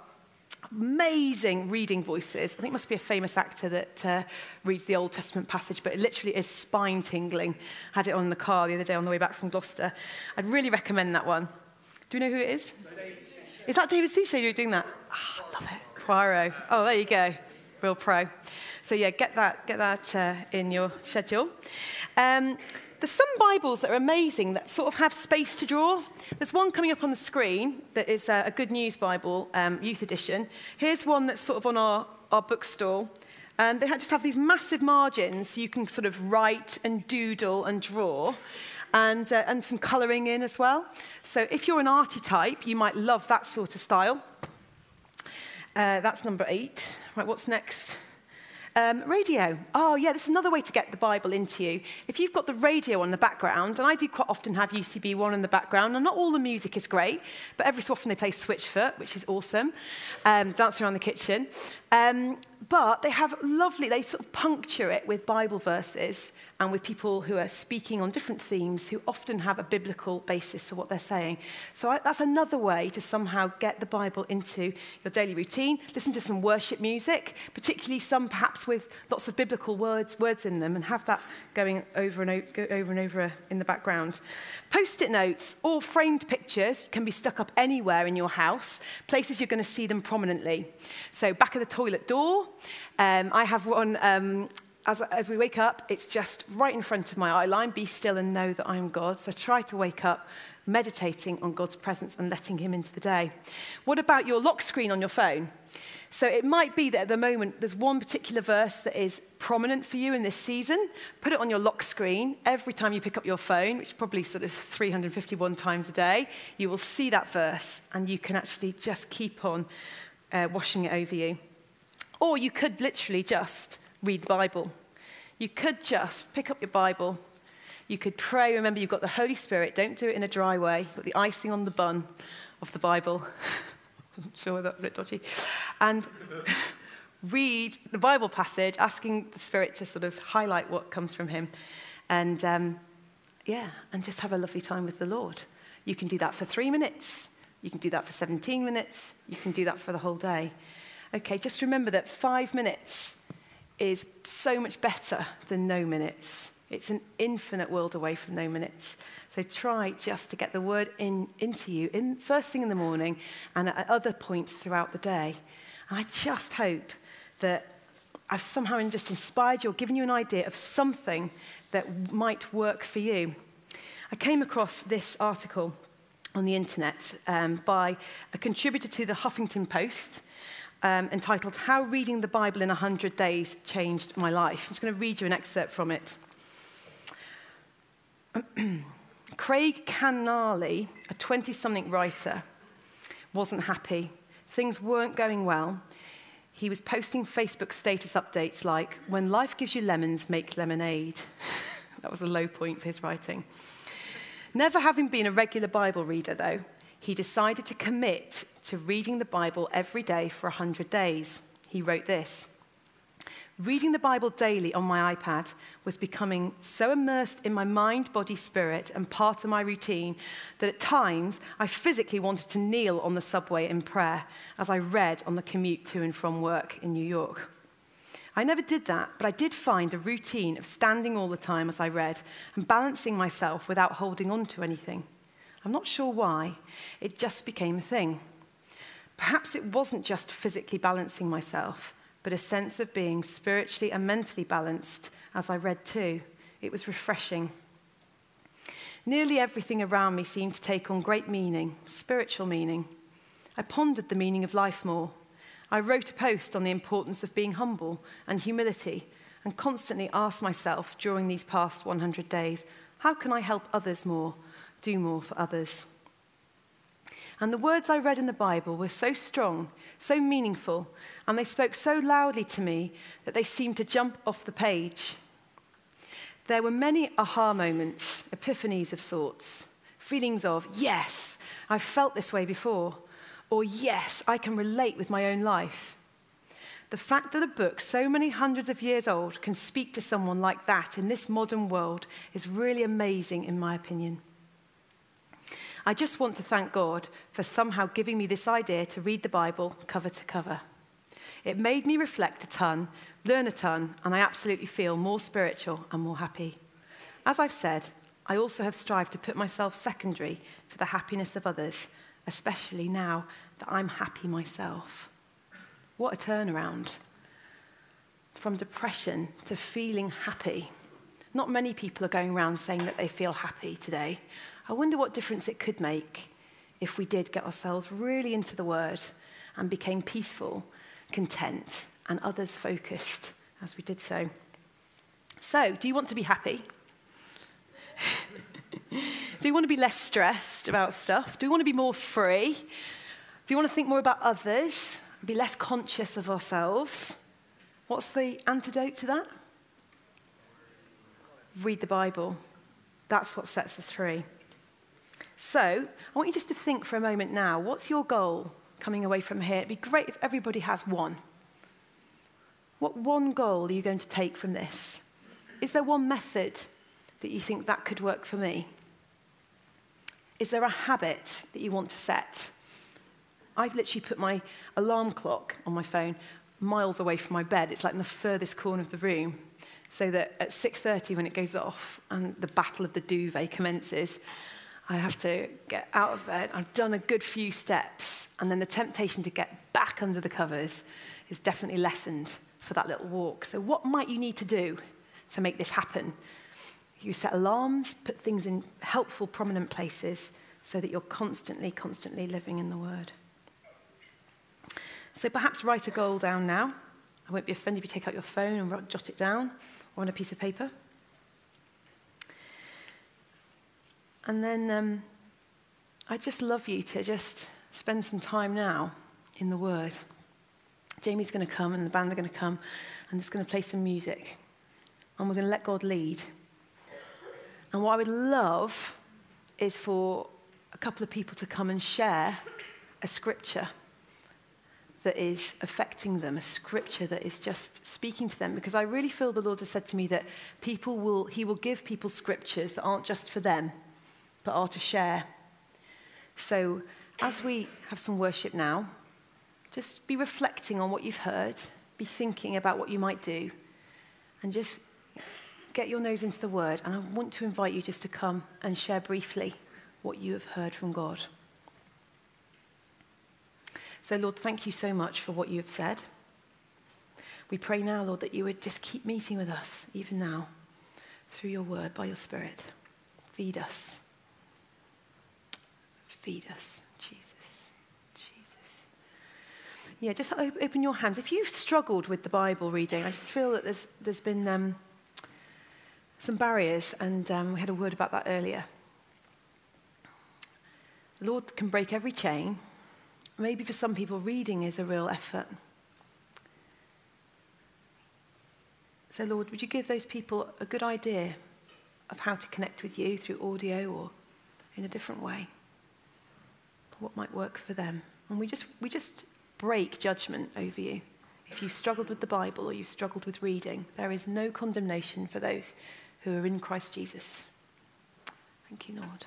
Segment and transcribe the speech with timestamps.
[0.71, 2.53] Amazing reading voices.
[2.53, 4.23] I think it must be a famous actor that uh,
[4.63, 7.56] reads the Old Testament passage, but it literally is spine tingling.
[7.93, 9.93] Had it on the car the other day on the way back from Gloucester.
[10.38, 11.47] I'd really recommend that one.
[12.10, 12.71] Do you know who it is?
[13.67, 14.86] Is that David Suchet who's doing that?
[15.12, 16.01] Oh, I love it.
[16.01, 16.53] Poirot.
[16.69, 17.34] Oh, there you go
[17.84, 18.26] real pro.
[18.82, 21.50] So yeah, get that, get that uh, in your schedule.
[22.15, 22.58] Um,
[23.00, 26.02] there's some Bibles that are amazing that sort of have space to draw.
[26.38, 29.84] There's one coming up on the screen that is uh, a Good News Bible, um,
[29.84, 30.48] Youth Edition.
[30.78, 33.10] Here's one that's sort of on our, our bookstall.
[33.60, 37.65] And they just have these massive margins so you can sort of write and doodle
[37.65, 38.34] and draw.
[38.93, 40.86] And, uh, and some colouring in as well.
[41.24, 44.24] So if you're an arty type, you might love that sort of style.
[45.76, 46.98] Uh, that's number eight.
[47.16, 47.98] Right, what's next?
[48.76, 49.58] Um, radio.
[49.74, 51.82] Oh, yeah, this is another way to get the Bible into you.
[52.08, 55.16] If you've got the radio on the background, and I do quite often have UCB
[55.16, 57.22] one in the background, and not all the music is great,
[57.58, 59.74] but every so often they play Switchfoot, which is awesome,
[60.26, 61.48] um, dancing around the kitchen.
[61.93, 66.82] Um, but they have lovely, they sort of puncture it with Bible verses and with
[66.82, 70.88] people who are speaking on different themes who often have a biblical basis for what
[70.88, 71.38] they're saying.
[71.73, 74.71] So I, that's another way to somehow get the Bible into
[75.03, 75.77] your daily routine.
[75.93, 80.60] Listen to some worship music, particularly some perhaps with lots of biblical words, words in
[80.62, 81.21] them, and have that
[81.53, 84.19] going over and over, over, and over in the background.
[84.69, 89.39] Post it notes or framed pictures can be stuck up anywhere in your house, places
[89.39, 90.71] you're going to see them prominently.
[91.12, 92.48] So, back of the toilet door.
[93.00, 94.50] Um, I have one um,
[94.86, 97.86] as, as we wake up, it's just right in front of my eye line be
[97.86, 99.17] still and know that I am God.
[99.17, 100.28] So try to wake up
[100.65, 103.32] meditating on God's presence and letting Him into the day.
[103.86, 105.52] What about your lock screen on your phone?
[106.10, 109.86] So it might be that at the moment there's one particular verse that is prominent
[109.86, 110.89] for you in this season.
[111.22, 113.93] Put it on your lock screen every time you pick up your phone, which is
[113.93, 116.30] probably sort of 351 times a day.
[116.58, 119.65] You will see that verse and you can actually just keep on
[120.32, 121.38] uh, washing it over you.
[122.24, 124.72] Or you could literally just read the Bible.
[125.40, 127.20] You could just pick up your Bible.
[127.90, 128.56] You could pray.
[128.56, 129.76] Remember, you've got the Holy Spirit.
[129.76, 130.88] Don't do it in a dry way.
[130.96, 132.08] Got the icing on the bun
[132.62, 133.28] of the Bible.
[134.18, 135.20] I'm sure that was a bit dodgy.
[135.82, 136.08] And
[137.24, 141.50] read the Bible passage, asking the Spirit to sort of highlight what comes from Him.
[142.10, 142.80] And um,
[143.46, 145.44] yeah, and just have a lovely time with the Lord.
[145.84, 147.28] You can do that for three minutes.
[147.62, 149.14] You can do that for 17 minutes.
[149.28, 150.54] You can do that for the whole day.
[151.15, 153.15] Okay, just remember that five minutes
[153.78, 156.49] is so much better than no minutes.
[156.71, 158.97] It's an infinite world away from no minutes.
[159.30, 162.76] So try just to get the word in, into you in, first thing in the
[162.76, 163.17] morning
[163.56, 165.36] and at other points throughout the day.
[165.89, 166.91] And I just hope
[167.41, 167.67] that
[168.28, 171.30] I've somehow just inspired you or given you an idea of something
[171.71, 173.36] that might work for you.
[174.12, 175.76] I came across this article
[176.34, 177.97] on the internet um, by
[178.34, 180.23] a contributor to the Huffington Post.
[180.86, 184.65] Um, entitled How Reading the Bible in 100 Days Changed My Life.
[184.67, 186.15] I'm just going to read you an excerpt from it.
[189.38, 192.43] Craig Kanalley, a 20 something writer,
[193.32, 194.12] wasn't happy.
[194.50, 195.82] Things weren't going well.
[196.52, 201.22] He was posting Facebook status updates like, When life gives you lemons, make lemonade.
[202.02, 203.46] that was a low point for his writing.
[204.54, 206.60] Never having been a regular Bible reader, though,
[207.04, 211.42] he decided to commit to reading the Bible every day for 100 days.
[211.68, 212.48] He wrote this
[213.60, 215.52] Reading the Bible daily on my iPad
[215.84, 220.16] was becoming so immersed in my mind, body, spirit, and part of my routine
[220.60, 224.24] that at times I physically wanted to kneel on the subway in prayer
[224.58, 227.52] as I read on the commute to and from work in New York.
[228.34, 231.68] I never did that, but I did find a routine of standing all the time
[231.68, 232.22] as I read
[232.56, 235.04] and balancing myself without holding on to anything.
[235.65, 236.58] I'm not sure why.
[236.99, 238.19] It just became a thing.
[239.17, 244.43] Perhaps it wasn't just physically balancing myself, but a sense of being spiritually and mentally
[244.43, 246.21] balanced as I read too.
[246.62, 247.52] It was refreshing.
[249.06, 252.86] Nearly everything around me seemed to take on great meaning, spiritual meaning.
[253.58, 255.12] I pondered the meaning of life more.
[255.69, 259.08] I wrote a post on the importance of being humble and humility
[259.43, 262.63] and constantly asked myself during these past 100 days,
[262.99, 264.36] how can I help others more?
[264.84, 265.86] Do more for others.
[267.39, 270.88] And the words I read in the Bible were so strong, so meaningful,
[271.28, 272.91] and they spoke so loudly to me
[273.26, 275.15] that they seemed to jump off the page.
[276.48, 279.67] There were many aha moments, epiphanies of sorts,
[279.98, 281.38] feelings of, yes,
[281.69, 282.98] I've felt this way before,
[283.50, 285.96] or yes, I can relate with my own life.
[286.89, 290.41] The fact that a book so many hundreds of years old can speak to someone
[290.41, 294.22] like that in this modern world is really amazing, in my opinion.
[295.86, 299.30] I just want to thank God for somehow giving me this idea to read the
[299.30, 300.62] Bible cover to cover.
[301.43, 302.88] It made me reflect a ton,
[303.26, 306.58] learn a ton, and I absolutely feel more spiritual and more happy.
[307.26, 307.89] As I've said,
[308.26, 311.88] I also have strived to put myself secondary to the happiness of others,
[312.28, 313.26] especially now
[313.60, 315.10] that I'm happy myself.
[315.98, 316.96] What a turnaround.
[318.32, 320.72] From depression to feeling happy.
[321.34, 324.19] Not many people are going around saying that they feel happy today.
[324.67, 326.30] I wonder what difference it could make
[326.80, 328.99] if we did get ourselves really into the Word
[329.56, 330.63] and became peaceful,
[331.12, 334.30] content, and others focused as we did so.
[335.39, 336.63] So, do you want to be happy?
[338.91, 341.38] do you want to be less stressed about stuff?
[341.38, 342.54] Do you want to be more free?
[342.54, 344.99] Do you want to think more about others?
[345.26, 347.15] Be less conscious of ourselves?
[347.88, 349.28] What's the antidote to that?
[351.62, 352.38] Read the Bible.
[353.10, 354.23] That's what sets us free.
[355.36, 359.06] So, I want you just to think for a moment now what's your goal coming
[359.06, 359.58] away from here?
[359.58, 361.17] It'd be great if everybody has one.
[362.79, 365.00] What one goal are you going to take from this?
[365.62, 366.60] Is there one method
[367.21, 368.67] that you think that could work for me?
[370.40, 372.52] Is there a habit that you want to set?
[373.56, 374.42] I've literally put my
[374.75, 376.15] alarm clock on my phone
[376.60, 377.71] miles away from my bed.
[377.71, 379.40] It's like in the furthest corner of the room.
[379.92, 384.17] So that at 6.30 when it goes off and the battle of the duvet commences,
[384.94, 386.50] I have to get out of bed.
[386.54, 388.27] I've done a good few steps.
[388.39, 390.83] And then the temptation to get back under the covers
[391.29, 393.46] is definitely lessened for that little walk.
[393.46, 394.77] So what might you need to do
[395.33, 396.13] to make this happen?
[397.02, 400.31] You set alarms, put things in helpful, prominent places
[400.62, 403.12] so that you're constantly, constantly living in the Word.
[405.13, 406.73] So perhaps write a goal down now.
[407.27, 409.52] I won't be offended if you take out your phone and jot it down
[409.96, 410.71] or on a piece of paper.
[414.26, 415.04] And then um,
[416.08, 418.92] I'd just love you to just spend some time now
[419.38, 419.94] in the Word.
[421.02, 422.60] Jamie's going to come and the band are going to come
[423.12, 424.38] and it's going to play some music.
[425.19, 426.21] And we're going to let God lead.
[427.74, 428.96] And what I would love
[429.58, 430.28] is for
[430.71, 432.38] a couple of people to come and share
[433.02, 433.67] a scripture
[435.04, 438.56] that is affecting them, a scripture that is just speaking to them.
[438.56, 440.24] Because I really feel the Lord has said to me that
[440.62, 443.71] people will, He will give people scriptures that aren't just for them,
[444.44, 445.23] but are to share.
[446.35, 446.81] So
[447.19, 448.89] as we have some worship now,
[449.71, 451.56] just be reflecting on what you've heard,
[451.98, 453.52] be thinking about what you might do,
[454.41, 454.79] and just
[455.73, 456.81] get your nose into the word.
[456.85, 459.56] And I want to invite you just to come and share briefly
[460.02, 461.19] what you have heard from God.
[464.04, 466.04] So, Lord, thank you so much for what you have said.
[467.50, 470.50] We pray now, Lord, that you would just keep meeting with us, even now,
[471.31, 472.62] through your word, by your Spirit.
[473.33, 473.98] Feed us.
[476.24, 477.69] Feed us, Jesus.
[478.15, 478.86] Jesus.
[480.00, 481.17] Yeah, just open your hands.
[481.17, 484.78] If you've struggled with the Bible reading, I just feel that there's, there's been um,
[486.19, 488.63] some barriers, and um, we had a word about that earlier.
[491.19, 492.58] The Lord can break every chain.
[493.38, 495.48] Maybe for some people, reading is a real effort.
[499.10, 501.36] So, Lord, would you give those people a good idea
[502.10, 504.12] of how to connect with you through audio or
[504.78, 505.50] in a different way?
[507.04, 508.01] What might work for them?
[508.29, 509.25] And we just, we just
[509.58, 511.01] break judgment over you.
[511.47, 515.27] If you've struggled with the Bible or you've struggled with reading, there is no condemnation
[515.27, 515.73] for those
[516.21, 517.45] who are in Christ Jesus.
[518.69, 519.25] Thank you, Lord.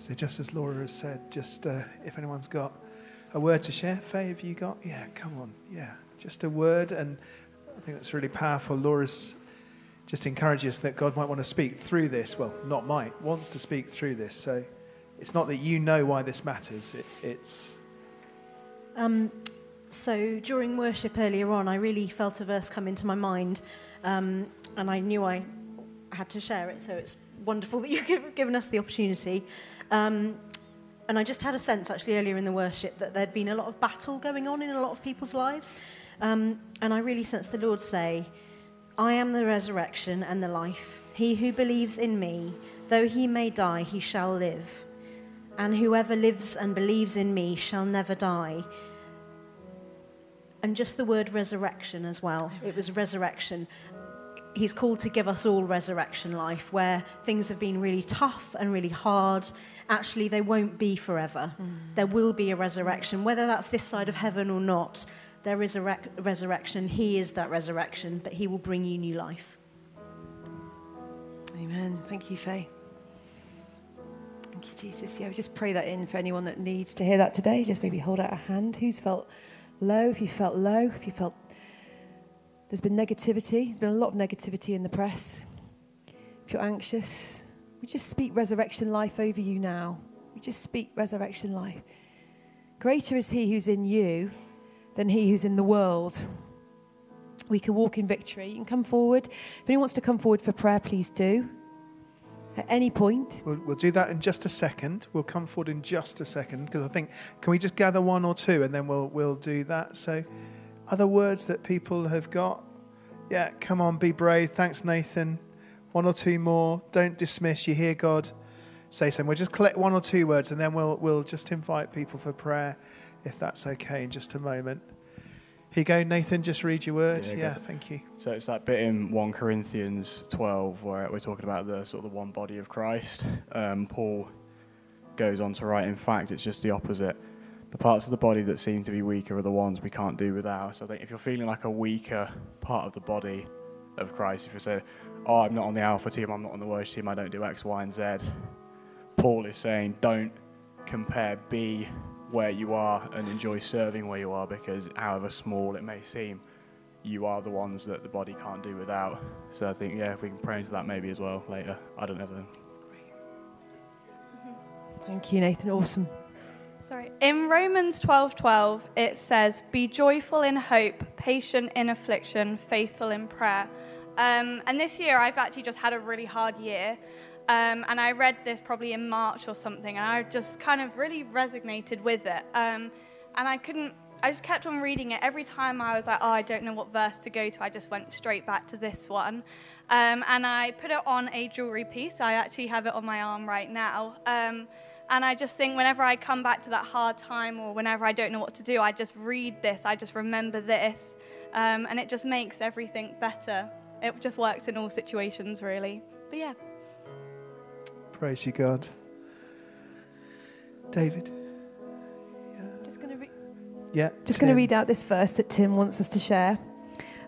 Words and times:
So, 0.00 0.14
just 0.14 0.40
as 0.40 0.54
Laura 0.54 0.76
has 0.76 0.92
said, 0.92 1.30
just 1.30 1.66
uh, 1.66 1.82
if 2.06 2.16
anyone's 2.16 2.48
got 2.48 2.72
a 3.34 3.38
word 3.38 3.62
to 3.64 3.70
share, 3.70 3.96
Faye, 3.96 4.28
have 4.28 4.40
you 4.40 4.54
got? 4.54 4.78
Yeah, 4.82 5.04
come 5.14 5.38
on. 5.38 5.52
Yeah, 5.70 5.92
just 6.16 6.42
a 6.42 6.48
word. 6.48 6.90
And 6.90 7.18
I 7.76 7.80
think 7.80 7.98
that's 7.98 8.14
really 8.14 8.30
powerful. 8.30 8.76
Laura's 8.76 9.36
just 10.06 10.26
encourages 10.26 10.80
that 10.80 10.96
God 10.96 11.16
might 11.16 11.28
want 11.28 11.38
to 11.38 11.44
speak 11.44 11.76
through 11.76 12.08
this. 12.08 12.38
Well, 12.38 12.50
not 12.64 12.86
might, 12.86 13.20
wants 13.20 13.50
to 13.50 13.58
speak 13.58 13.90
through 13.90 14.14
this. 14.14 14.34
So, 14.34 14.64
it's 15.18 15.34
not 15.34 15.48
that 15.48 15.56
you 15.56 15.78
know 15.78 16.06
why 16.06 16.22
this 16.22 16.46
matters, 16.46 16.94
it, 16.94 17.04
it's. 17.22 17.76
Um, 18.96 19.30
so, 19.90 20.40
during 20.40 20.78
worship 20.78 21.18
earlier 21.18 21.50
on, 21.50 21.68
I 21.68 21.74
really 21.74 22.08
felt 22.08 22.40
a 22.40 22.46
verse 22.46 22.70
come 22.70 22.88
into 22.88 23.04
my 23.04 23.14
mind, 23.14 23.60
um, 24.02 24.46
and 24.78 24.90
I 24.90 25.00
knew 25.00 25.24
I 25.24 25.44
had 26.10 26.30
to 26.30 26.40
share 26.40 26.70
it. 26.70 26.80
So, 26.80 26.94
it's 26.94 27.18
wonderful 27.44 27.80
that 27.80 27.90
you've 27.90 28.34
given 28.34 28.56
us 28.56 28.68
the 28.68 28.78
opportunity. 28.78 29.44
Um, 29.90 30.36
and 31.08 31.18
I 31.18 31.24
just 31.24 31.42
had 31.42 31.56
a 31.56 31.58
sense 31.58 31.90
actually 31.90 32.18
earlier 32.18 32.36
in 32.36 32.44
the 32.44 32.52
worship 32.52 32.96
that 32.98 33.12
there'd 33.12 33.34
been 33.34 33.48
a 33.48 33.54
lot 33.56 33.66
of 33.66 33.80
battle 33.80 34.18
going 34.18 34.46
on 34.46 34.62
in 34.62 34.70
a 34.70 34.80
lot 34.80 34.92
of 34.92 35.02
people's 35.02 35.34
lives. 35.34 35.76
Um, 36.20 36.60
and 36.82 36.94
I 36.94 36.98
really 36.98 37.24
sensed 37.24 37.50
the 37.50 37.58
Lord 37.58 37.80
say, 37.80 38.26
I 38.96 39.14
am 39.14 39.32
the 39.32 39.44
resurrection 39.44 40.22
and 40.22 40.42
the 40.42 40.46
life. 40.48 41.02
He 41.14 41.34
who 41.34 41.52
believes 41.52 41.98
in 41.98 42.20
me, 42.20 42.52
though 42.88 43.08
he 43.08 43.26
may 43.26 43.50
die, 43.50 43.82
he 43.82 43.98
shall 43.98 44.32
live. 44.32 44.84
And 45.58 45.76
whoever 45.76 46.14
lives 46.14 46.54
and 46.54 46.74
believes 46.74 47.16
in 47.16 47.34
me 47.34 47.56
shall 47.56 47.84
never 47.84 48.14
die. 48.14 48.62
And 50.62 50.76
just 50.76 50.96
the 50.96 51.04
word 51.04 51.32
resurrection 51.32 52.04
as 52.04 52.22
well. 52.22 52.52
It 52.64 52.76
was 52.76 52.94
resurrection. 52.94 53.66
He's 54.54 54.72
called 54.72 55.00
to 55.00 55.08
give 55.08 55.26
us 55.26 55.44
all 55.44 55.64
resurrection 55.64 56.32
life 56.32 56.72
where 56.72 57.02
things 57.24 57.48
have 57.48 57.58
been 57.58 57.80
really 57.80 58.02
tough 58.02 58.54
and 58.60 58.72
really 58.72 58.88
hard 58.88 59.50
actually 59.90 60.28
they 60.28 60.40
won't 60.40 60.78
be 60.78 60.96
forever. 60.96 61.52
Mm. 61.60 61.76
There 61.96 62.06
will 62.06 62.32
be 62.32 62.50
a 62.50 62.56
resurrection, 62.56 63.24
whether 63.24 63.46
that's 63.46 63.68
this 63.68 63.82
side 63.82 64.08
of 64.08 64.14
heaven 64.14 64.50
or 64.50 64.60
not. 64.60 65.04
There 65.42 65.62
is 65.62 65.76
a 65.76 65.82
re- 65.82 65.98
resurrection. 66.22 66.88
He 66.88 67.18
is 67.18 67.32
that 67.32 67.50
resurrection, 67.50 68.20
but 68.24 68.32
He 68.32 68.46
will 68.46 68.58
bring 68.58 68.84
you 68.84 68.96
new 68.98 69.14
life. 69.14 69.58
Amen. 71.56 72.02
Thank 72.08 72.30
you, 72.30 72.36
Faye. 72.36 72.68
Thank 74.52 74.66
you, 74.66 74.90
Jesus. 74.90 75.20
Yeah, 75.20 75.28
we 75.28 75.34
just 75.34 75.54
pray 75.54 75.72
that 75.72 75.86
in 75.86 76.06
for 76.06 76.16
anyone 76.16 76.44
that 76.44 76.58
needs 76.58 76.94
to 76.94 77.04
hear 77.04 77.18
that 77.18 77.34
today. 77.34 77.64
Just 77.64 77.82
maybe 77.82 77.98
hold 77.98 78.20
out 78.20 78.32
a 78.32 78.36
hand. 78.36 78.76
Who's 78.76 78.98
felt 78.98 79.28
low? 79.80 80.08
If 80.10 80.20
you 80.20 80.28
felt 80.28 80.56
low, 80.56 80.86
if 80.94 81.06
you 81.06 81.12
felt 81.12 81.34
There's 82.68 82.80
been 82.80 82.96
negativity, 82.96 83.66
there's 83.66 83.80
been 83.80 83.90
a 83.90 83.94
lot 83.94 84.08
of 84.08 84.14
negativity 84.14 84.74
in 84.74 84.82
the 84.82 84.88
press. 84.88 85.42
If 86.46 86.52
you're 86.52 86.62
anxious, 86.62 87.46
we 87.80 87.88
just 87.88 88.08
speak 88.08 88.34
resurrection 88.34 88.92
life 88.92 89.18
over 89.18 89.40
you 89.40 89.58
now. 89.58 89.98
We 90.34 90.40
just 90.40 90.62
speak 90.62 90.90
resurrection 90.96 91.52
life. 91.52 91.82
Greater 92.78 93.16
is 93.16 93.30
he 93.30 93.50
who's 93.50 93.68
in 93.68 93.84
you 93.84 94.30
than 94.96 95.08
he 95.08 95.30
who's 95.30 95.44
in 95.44 95.56
the 95.56 95.62
world. 95.62 96.20
We 97.48 97.58
can 97.58 97.74
walk 97.74 97.98
in 97.98 98.06
victory. 98.06 98.48
You 98.48 98.56
can 98.56 98.64
come 98.64 98.84
forward. 98.84 99.26
If 99.26 99.64
anyone 99.66 99.80
wants 99.80 99.94
to 99.94 100.00
come 100.00 100.18
forward 100.18 100.40
for 100.40 100.52
prayer, 100.52 100.80
please 100.80 101.10
do. 101.10 101.48
At 102.56 102.66
any 102.68 102.90
point. 102.90 103.42
We'll, 103.44 103.60
we'll 103.64 103.76
do 103.76 103.90
that 103.92 104.10
in 104.10 104.20
just 104.20 104.44
a 104.44 104.48
second. 104.48 105.06
We'll 105.12 105.22
come 105.22 105.46
forward 105.46 105.68
in 105.68 105.82
just 105.82 106.20
a 106.20 106.24
second 106.24 106.66
because 106.66 106.84
I 106.84 106.88
think 106.88 107.10
can 107.40 107.50
we 107.50 107.58
just 107.58 107.76
gather 107.76 108.00
one 108.00 108.24
or 108.24 108.34
two 108.34 108.62
and 108.62 108.74
then 108.74 108.86
we'll 108.86 109.08
we'll 109.08 109.36
do 109.36 109.64
that. 109.64 109.96
So, 109.96 110.24
other 110.88 111.06
words 111.06 111.46
that 111.46 111.62
people 111.62 112.08
have 112.08 112.30
got. 112.30 112.62
Yeah, 113.30 113.50
come 113.60 113.80
on, 113.80 113.96
be 113.96 114.12
brave. 114.12 114.50
Thanks, 114.50 114.84
Nathan. 114.84 115.38
One 115.92 116.06
or 116.06 116.12
two 116.12 116.38
more. 116.38 116.82
Don't 116.92 117.18
dismiss. 117.18 117.66
You 117.66 117.74
hear 117.74 117.94
God 117.94 118.30
say 118.90 119.10
something. 119.10 119.28
We'll 119.28 119.36
just 119.36 119.52
collect 119.52 119.76
one 119.76 119.92
or 119.92 120.00
two 120.00 120.26
words 120.26 120.50
and 120.50 120.60
then 120.60 120.74
we'll 120.74 120.96
we'll 120.96 121.22
just 121.22 121.52
invite 121.52 121.92
people 121.92 122.18
for 122.18 122.32
prayer, 122.32 122.76
if 123.24 123.38
that's 123.38 123.66
okay, 123.66 124.04
in 124.04 124.10
just 124.10 124.34
a 124.34 124.38
moment. 124.38 124.82
Here 125.72 125.82
you 125.82 125.84
go, 125.84 126.02
Nathan. 126.02 126.42
Just 126.42 126.64
read 126.64 126.84
your 126.84 126.96
word. 126.96 127.24
Yeah, 127.26 127.36
Yeah, 127.36 127.54
thank 127.54 127.90
you. 127.90 128.00
So 128.16 128.32
it's 128.32 128.46
that 128.46 128.64
bit 128.64 128.80
in 128.80 129.12
1 129.12 129.32
Corinthians 129.32 130.24
12 130.30 130.82
where 130.82 131.08
we're 131.12 131.20
talking 131.20 131.44
about 131.44 131.68
the 131.68 131.84
sort 131.84 132.04
of 132.04 132.10
the 132.10 132.16
one 132.16 132.32
body 132.32 132.58
of 132.58 132.68
Christ. 132.68 133.24
Um, 133.52 133.86
Paul 133.86 134.28
goes 135.14 135.40
on 135.40 135.52
to 135.54 135.66
write, 135.66 135.86
in 135.86 135.94
fact, 135.94 136.32
it's 136.32 136.42
just 136.42 136.64
the 136.64 136.72
opposite. 136.72 137.16
The 137.70 137.78
parts 137.78 138.06
of 138.06 138.10
the 138.10 138.16
body 138.16 138.42
that 138.42 138.58
seem 138.58 138.82
to 138.82 138.90
be 138.90 139.02
weaker 139.02 139.36
are 139.36 139.42
the 139.42 139.50
ones 139.50 139.80
we 139.80 139.90
can't 139.90 140.16
do 140.16 140.34
without. 140.34 140.74
So 140.74 140.86
I 140.86 140.88
think 140.88 141.02
if 141.02 141.10
you're 141.10 141.20
feeling 141.20 141.46
like 141.46 141.62
a 141.62 141.70
weaker 141.70 142.28
part 142.60 142.88
of 142.88 142.92
the 142.92 143.00
body 143.00 143.46
of 144.00 144.12
Christ, 144.12 144.46
if 144.46 144.54
you 144.54 144.60
say, 144.60 144.82
oh, 145.26 145.40
I'm 145.40 145.54
not 145.54 145.66
on 145.66 145.74
the 145.74 145.80
alpha 145.80 146.10
team, 146.10 146.30
I'm 146.30 146.42
not 146.42 146.52
on 146.52 146.60
the 146.60 146.66
worship 146.66 146.96
team, 146.96 147.08
I 147.08 147.14
don't 147.14 147.30
do 147.30 147.44
X, 147.44 147.64
Y, 147.64 147.82
and 147.82 147.92
Z, 147.92 148.18
Paul 149.16 149.46
is 149.46 149.56
saying, 149.56 149.96
don't 150.00 150.32
compare 150.86 151.38
B 151.48 151.86
where 152.30 152.50
you 152.50 152.74
are 152.74 153.08
and 153.12 153.28
enjoy 153.28 153.58
serving 153.58 154.06
where 154.06 154.18
you 154.18 154.32
are 154.32 154.46
because 154.46 154.88
however 154.96 155.28
small 155.30 155.76
it 155.76 155.82
may 155.82 156.00
seem, 156.00 156.40
you 157.02 157.26
are 157.26 157.42
the 157.42 157.50
ones 157.50 157.84
that 157.86 158.02
the 158.02 158.08
body 158.08 158.34
can't 158.40 158.62
do 158.62 158.76
without. 158.76 159.22
So 159.50 159.68
I 159.68 159.72
think, 159.72 159.98
yeah, 159.98 160.12
if 160.12 160.22
we 160.22 160.28
can 160.28 160.38
pray 160.38 160.58
into 160.58 160.70
that 160.72 160.86
maybe 160.86 161.10
as 161.10 161.18
well 161.18 161.42
later. 161.48 161.76
I 161.98 162.06
don't 162.06 162.18
know. 162.18 162.26
Mm-hmm. 162.26 162.46
Thank 165.06 165.32
you, 165.32 165.40
Nathan. 165.40 165.70
Awesome. 165.70 166.06
Sorry. 166.90 167.12
In 167.20 167.48
Romans 167.48 168.00
12:12 168.00 168.82
it 168.96 169.16
says, 169.16 169.62
"Be 169.70 169.86
joyful 169.86 170.42
in 170.42 170.56
hope, 170.56 171.04
patient 171.16 171.70
in 171.76 171.88
affliction, 171.88 172.56
faithful 172.56 173.10
in 173.10 173.28
prayer." 173.28 173.68
Um, 174.18 174.62
and 174.66 174.78
this 174.78 174.98
year 174.98 175.18
I've 175.18 175.38
actually 175.38 175.62
just 175.62 175.78
had 175.78 175.92
a 175.92 175.98
really 175.98 176.24
hard 176.24 176.58
year. 176.58 176.98
Um, 177.48 177.84
and 177.88 178.00
I 178.00 178.12
read 178.12 178.36
this 178.44 178.60
probably 178.60 178.92
in 178.92 179.08
March 179.08 179.48
or 179.48 179.54
something, 179.54 179.96
and 179.96 180.06
I 180.06 180.22
just 180.22 180.60
kind 180.60 180.80
of 180.80 180.96
really 180.96 181.24
resonated 181.24 182.00
with 182.02 182.24
it. 182.26 182.44
Um, 182.54 182.92
and 183.34 183.48
I 183.48 183.56
couldn't, 183.56 183.92
I 184.22 184.30
just 184.30 184.42
kept 184.42 184.66
on 184.66 184.80
reading 184.80 185.10
it. 185.12 185.20
Every 185.22 185.42
time 185.42 185.80
I 185.80 185.96
was 185.96 186.06
like, 186.06 186.18
oh, 186.20 186.28
I 186.30 186.42
don't 186.42 186.62
know 186.62 186.74
what 186.74 186.92
verse 186.92 187.18
to 187.18 187.30
go 187.30 187.50
to, 187.50 187.62
I 187.62 187.68
just 187.68 187.90
went 187.90 188.12
straight 188.12 188.46
back 188.46 188.68
to 188.68 188.76
this 188.76 189.08
one. 189.08 189.42
Um, 189.88 190.24
and 190.28 190.46
I 190.46 190.70
put 190.72 190.92
it 190.92 191.00
on 191.06 191.28
a 191.32 191.48
jewelry 191.48 191.84
piece. 191.84 192.20
I 192.20 192.34
actually 192.34 192.68
have 192.68 192.86
it 192.86 192.94
on 192.94 193.04
my 193.04 193.22
arm 193.22 193.48
right 193.48 193.70
now. 193.70 194.16
Um, 194.26 194.68
and 195.08 195.24
I 195.24 195.34
just 195.34 195.56
think 195.56 195.76
whenever 195.76 196.04
I 196.04 196.14
come 196.14 196.44
back 196.44 196.62
to 196.62 196.70
that 196.70 196.84
hard 196.84 197.18
time 197.18 197.58
or 197.58 197.74
whenever 197.74 198.04
I 198.04 198.12
don't 198.12 198.30
know 198.30 198.38
what 198.38 198.54
to 198.54 198.62
do, 198.62 198.80
I 198.80 198.92
just 198.92 199.14
read 199.16 199.60
this, 199.60 199.84
I 199.84 199.96
just 199.96 200.14
remember 200.14 200.60
this, 200.60 201.16
um, 201.52 201.88
and 201.90 201.98
it 201.98 202.08
just 202.08 202.24
makes 202.24 202.60
everything 202.60 203.16
better. 203.20 203.68
It 204.02 204.20
just 204.20 204.38
works 204.38 204.68
in 204.68 204.76
all 204.76 204.90
situations, 204.90 205.62
really. 205.62 206.02
But 206.30 206.38
yeah. 206.38 206.52
Praise 208.12 208.44
you, 208.46 208.52
God. 208.52 208.86
David. 210.90 211.30
Just 212.84 213.00
going 213.00 213.10
to 213.10 213.16
read. 213.16 213.30
Yeah. 213.92 214.10
Just 214.24 214.40
going 214.40 214.48
to 214.48 214.54
read 214.54 214.72
out 214.72 214.86
this 214.86 215.04
verse 215.04 215.32
that 215.32 215.48
Tim 215.48 215.76
wants 215.76 216.00
us 216.00 216.08
to 216.10 216.18
share. 216.18 216.58